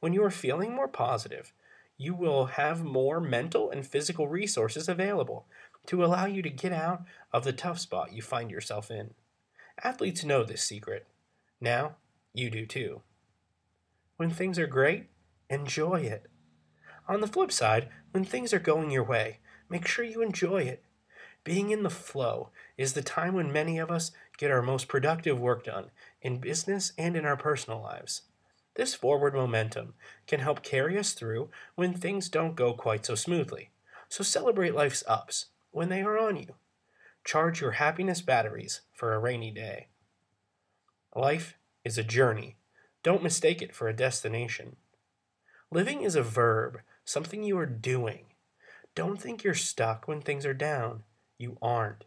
When 0.00 0.14
you 0.14 0.24
are 0.24 0.30
feeling 0.30 0.74
more 0.74 0.88
positive, 0.88 1.52
you 1.98 2.14
will 2.14 2.46
have 2.46 2.82
more 2.82 3.20
mental 3.20 3.70
and 3.70 3.86
physical 3.86 4.28
resources 4.28 4.88
available 4.88 5.44
to 5.88 6.02
allow 6.02 6.24
you 6.24 6.40
to 6.40 6.48
get 6.48 6.72
out 6.72 7.02
of 7.34 7.44
the 7.44 7.52
tough 7.52 7.80
spot 7.80 8.14
you 8.14 8.22
find 8.22 8.50
yourself 8.50 8.90
in. 8.90 9.12
Athletes 9.84 10.24
know 10.24 10.42
this 10.42 10.62
secret. 10.62 11.06
Now, 11.60 11.96
you 12.32 12.48
do 12.48 12.64
too. 12.64 13.02
When 14.16 14.30
things 14.30 14.58
are 14.58 14.66
great, 14.66 15.06
enjoy 15.48 16.00
it. 16.00 16.26
On 17.08 17.20
the 17.20 17.26
flip 17.26 17.50
side, 17.50 17.88
when 18.12 18.24
things 18.24 18.52
are 18.52 18.58
going 18.58 18.90
your 18.90 19.04
way, 19.04 19.38
make 19.68 19.86
sure 19.86 20.04
you 20.04 20.22
enjoy 20.22 20.62
it. 20.62 20.84
Being 21.44 21.70
in 21.70 21.82
the 21.82 21.90
flow 21.90 22.50
is 22.76 22.92
the 22.92 23.02
time 23.02 23.34
when 23.34 23.52
many 23.52 23.78
of 23.78 23.90
us 23.90 24.12
get 24.38 24.50
our 24.50 24.62
most 24.62 24.86
productive 24.86 25.40
work 25.40 25.64
done 25.64 25.90
in 26.20 26.38
business 26.38 26.92
and 26.96 27.16
in 27.16 27.24
our 27.24 27.36
personal 27.36 27.82
lives. 27.82 28.22
This 28.74 28.94
forward 28.94 29.34
momentum 29.34 29.94
can 30.26 30.40
help 30.40 30.62
carry 30.62 30.96
us 30.96 31.12
through 31.12 31.50
when 31.74 31.92
things 31.92 32.28
don't 32.28 32.54
go 32.54 32.72
quite 32.72 33.04
so 33.04 33.14
smoothly. 33.14 33.70
So 34.08 34.22
celebrate 34.22 34.74
life's 34.74 35.04
ups 35.06 35.46
when 35.72 35.88
they 35.88 36.02
are 36.02 36.18
on 36.18 36.36
you. 36.36 36.54
Charge 37.24 37.60
your 37.60 37.72
happiness 37.72 38.22
batteries 38.22 38.82
for 38.92 39.12
a 39.12 39.18
rainy 39.18 39.50
day. 39.50 39.88
Life 41.14 41.56
is 41.84 41.98
a 41.98 42.04
journey. 42.04 42.56
Don't 43.02 43.22
mistake 43.22 43.60
it 43.60 43.74
for 43.74 43.88
a 43.88 43.96
destination. 43.96 44.76
Living 45.70 46.02
is 46.02 46.14
a 46.14 46.22
verb, 46.22 46.80
something 47.04 47.42
you 47.42 47.58
are 47.58 47.66
doing. 47.66 48.26
Don't 48.94 49.20
think 49.20 49.42
you're 49.42 49.54
stuck 49.54 50.06
when 50.06 50.20
things 50.20 50.46
are 50.46 50.54
down. 50.54 51.02
You 51.38 51.56
aren't. 51.62 52.04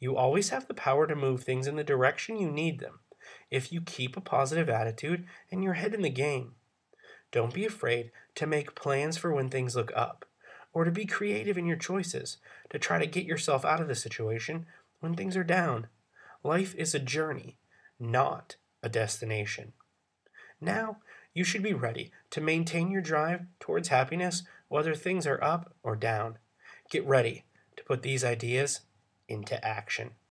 You 0.00 0.16
always 0.16 0.50
have 0.50 0.66
the 0.66 0.74
power 0.74 1.06
to 1.06 1.14
move 1.14 1.44
things 1.44 1.66
in 1.66 1.76
the 1.76 1.84
direction 1.84 2.36
you 2.36 2.50
need 2.50 2.80
them 2.80 3.00
if 3.50 3.72
you 3.72 3.80
keep 3.80 4.16
a 4.16 4.20
positive 4.20 4.68
attitude 4.68 5.24
and 5.50 5.62
your 5.62 5.74
head 5.74 5.94
in 5.94 6.02
the 6.02 6.10
game. 6.10 6.56
Don't 7.30 7.54
be 7.54 7.64
afraid 7.64 8.10
to 8.34 8.46
make 8.46 8.74
plans 8.74 9.16
for 9.16 9.32
when 9.32 9.48
things 9.48 9.76
look 9.76 9.92
up, 9.94 10.26
or 10.72 10.84
to 10.84 10.90
be 10.90 11.06
creative 11.06 11.56
in 11.56 11.66
your 11.66 11.76
choices 11.76 12.38
to 12.70 12.78
try 12.78 12.98
to 12.98 13.06
get 13.06 13.24
yourself 13.24 13.64
out 13.64 13.80
of 13.80 13.88
the 13.88 13.94
situation 13.94 14.66
when 15.00 15.14
things 15.14 15.36
are 15.36 15.44
down. 15.44 15.86
Life 16.42 16.74
is 16.74 16.94
a 16.94 16.98
journey, 16.98 17.58
not 18.00 18.56
a 18.82 18.88
destination. 18.88 19.72
Now, 20.62 20.98
you 21.34 21.42
should 21.42 21.64
be 21.64 21.74
ready 21.74 22.12
to 22.30 22.40
maintain 22.40 22.88
your 22.88 23.02
drive 23.02 23.46
towards 23.58 23.88
happiness 23.88 24.44
whether 24.68 24.94
things 24.94 25.26
are 25.26 25.42
up 25.42 25.74
or 25.82 25.96
down. 25.96 26.38
Get 26.88 27.04
ready 27.04 27.44
to 27.76 27.82
put 27.82 28.02
these 28.02 28.24
ideas 28.24 28.82
into 29.28 29.62
action. 29.66 30.12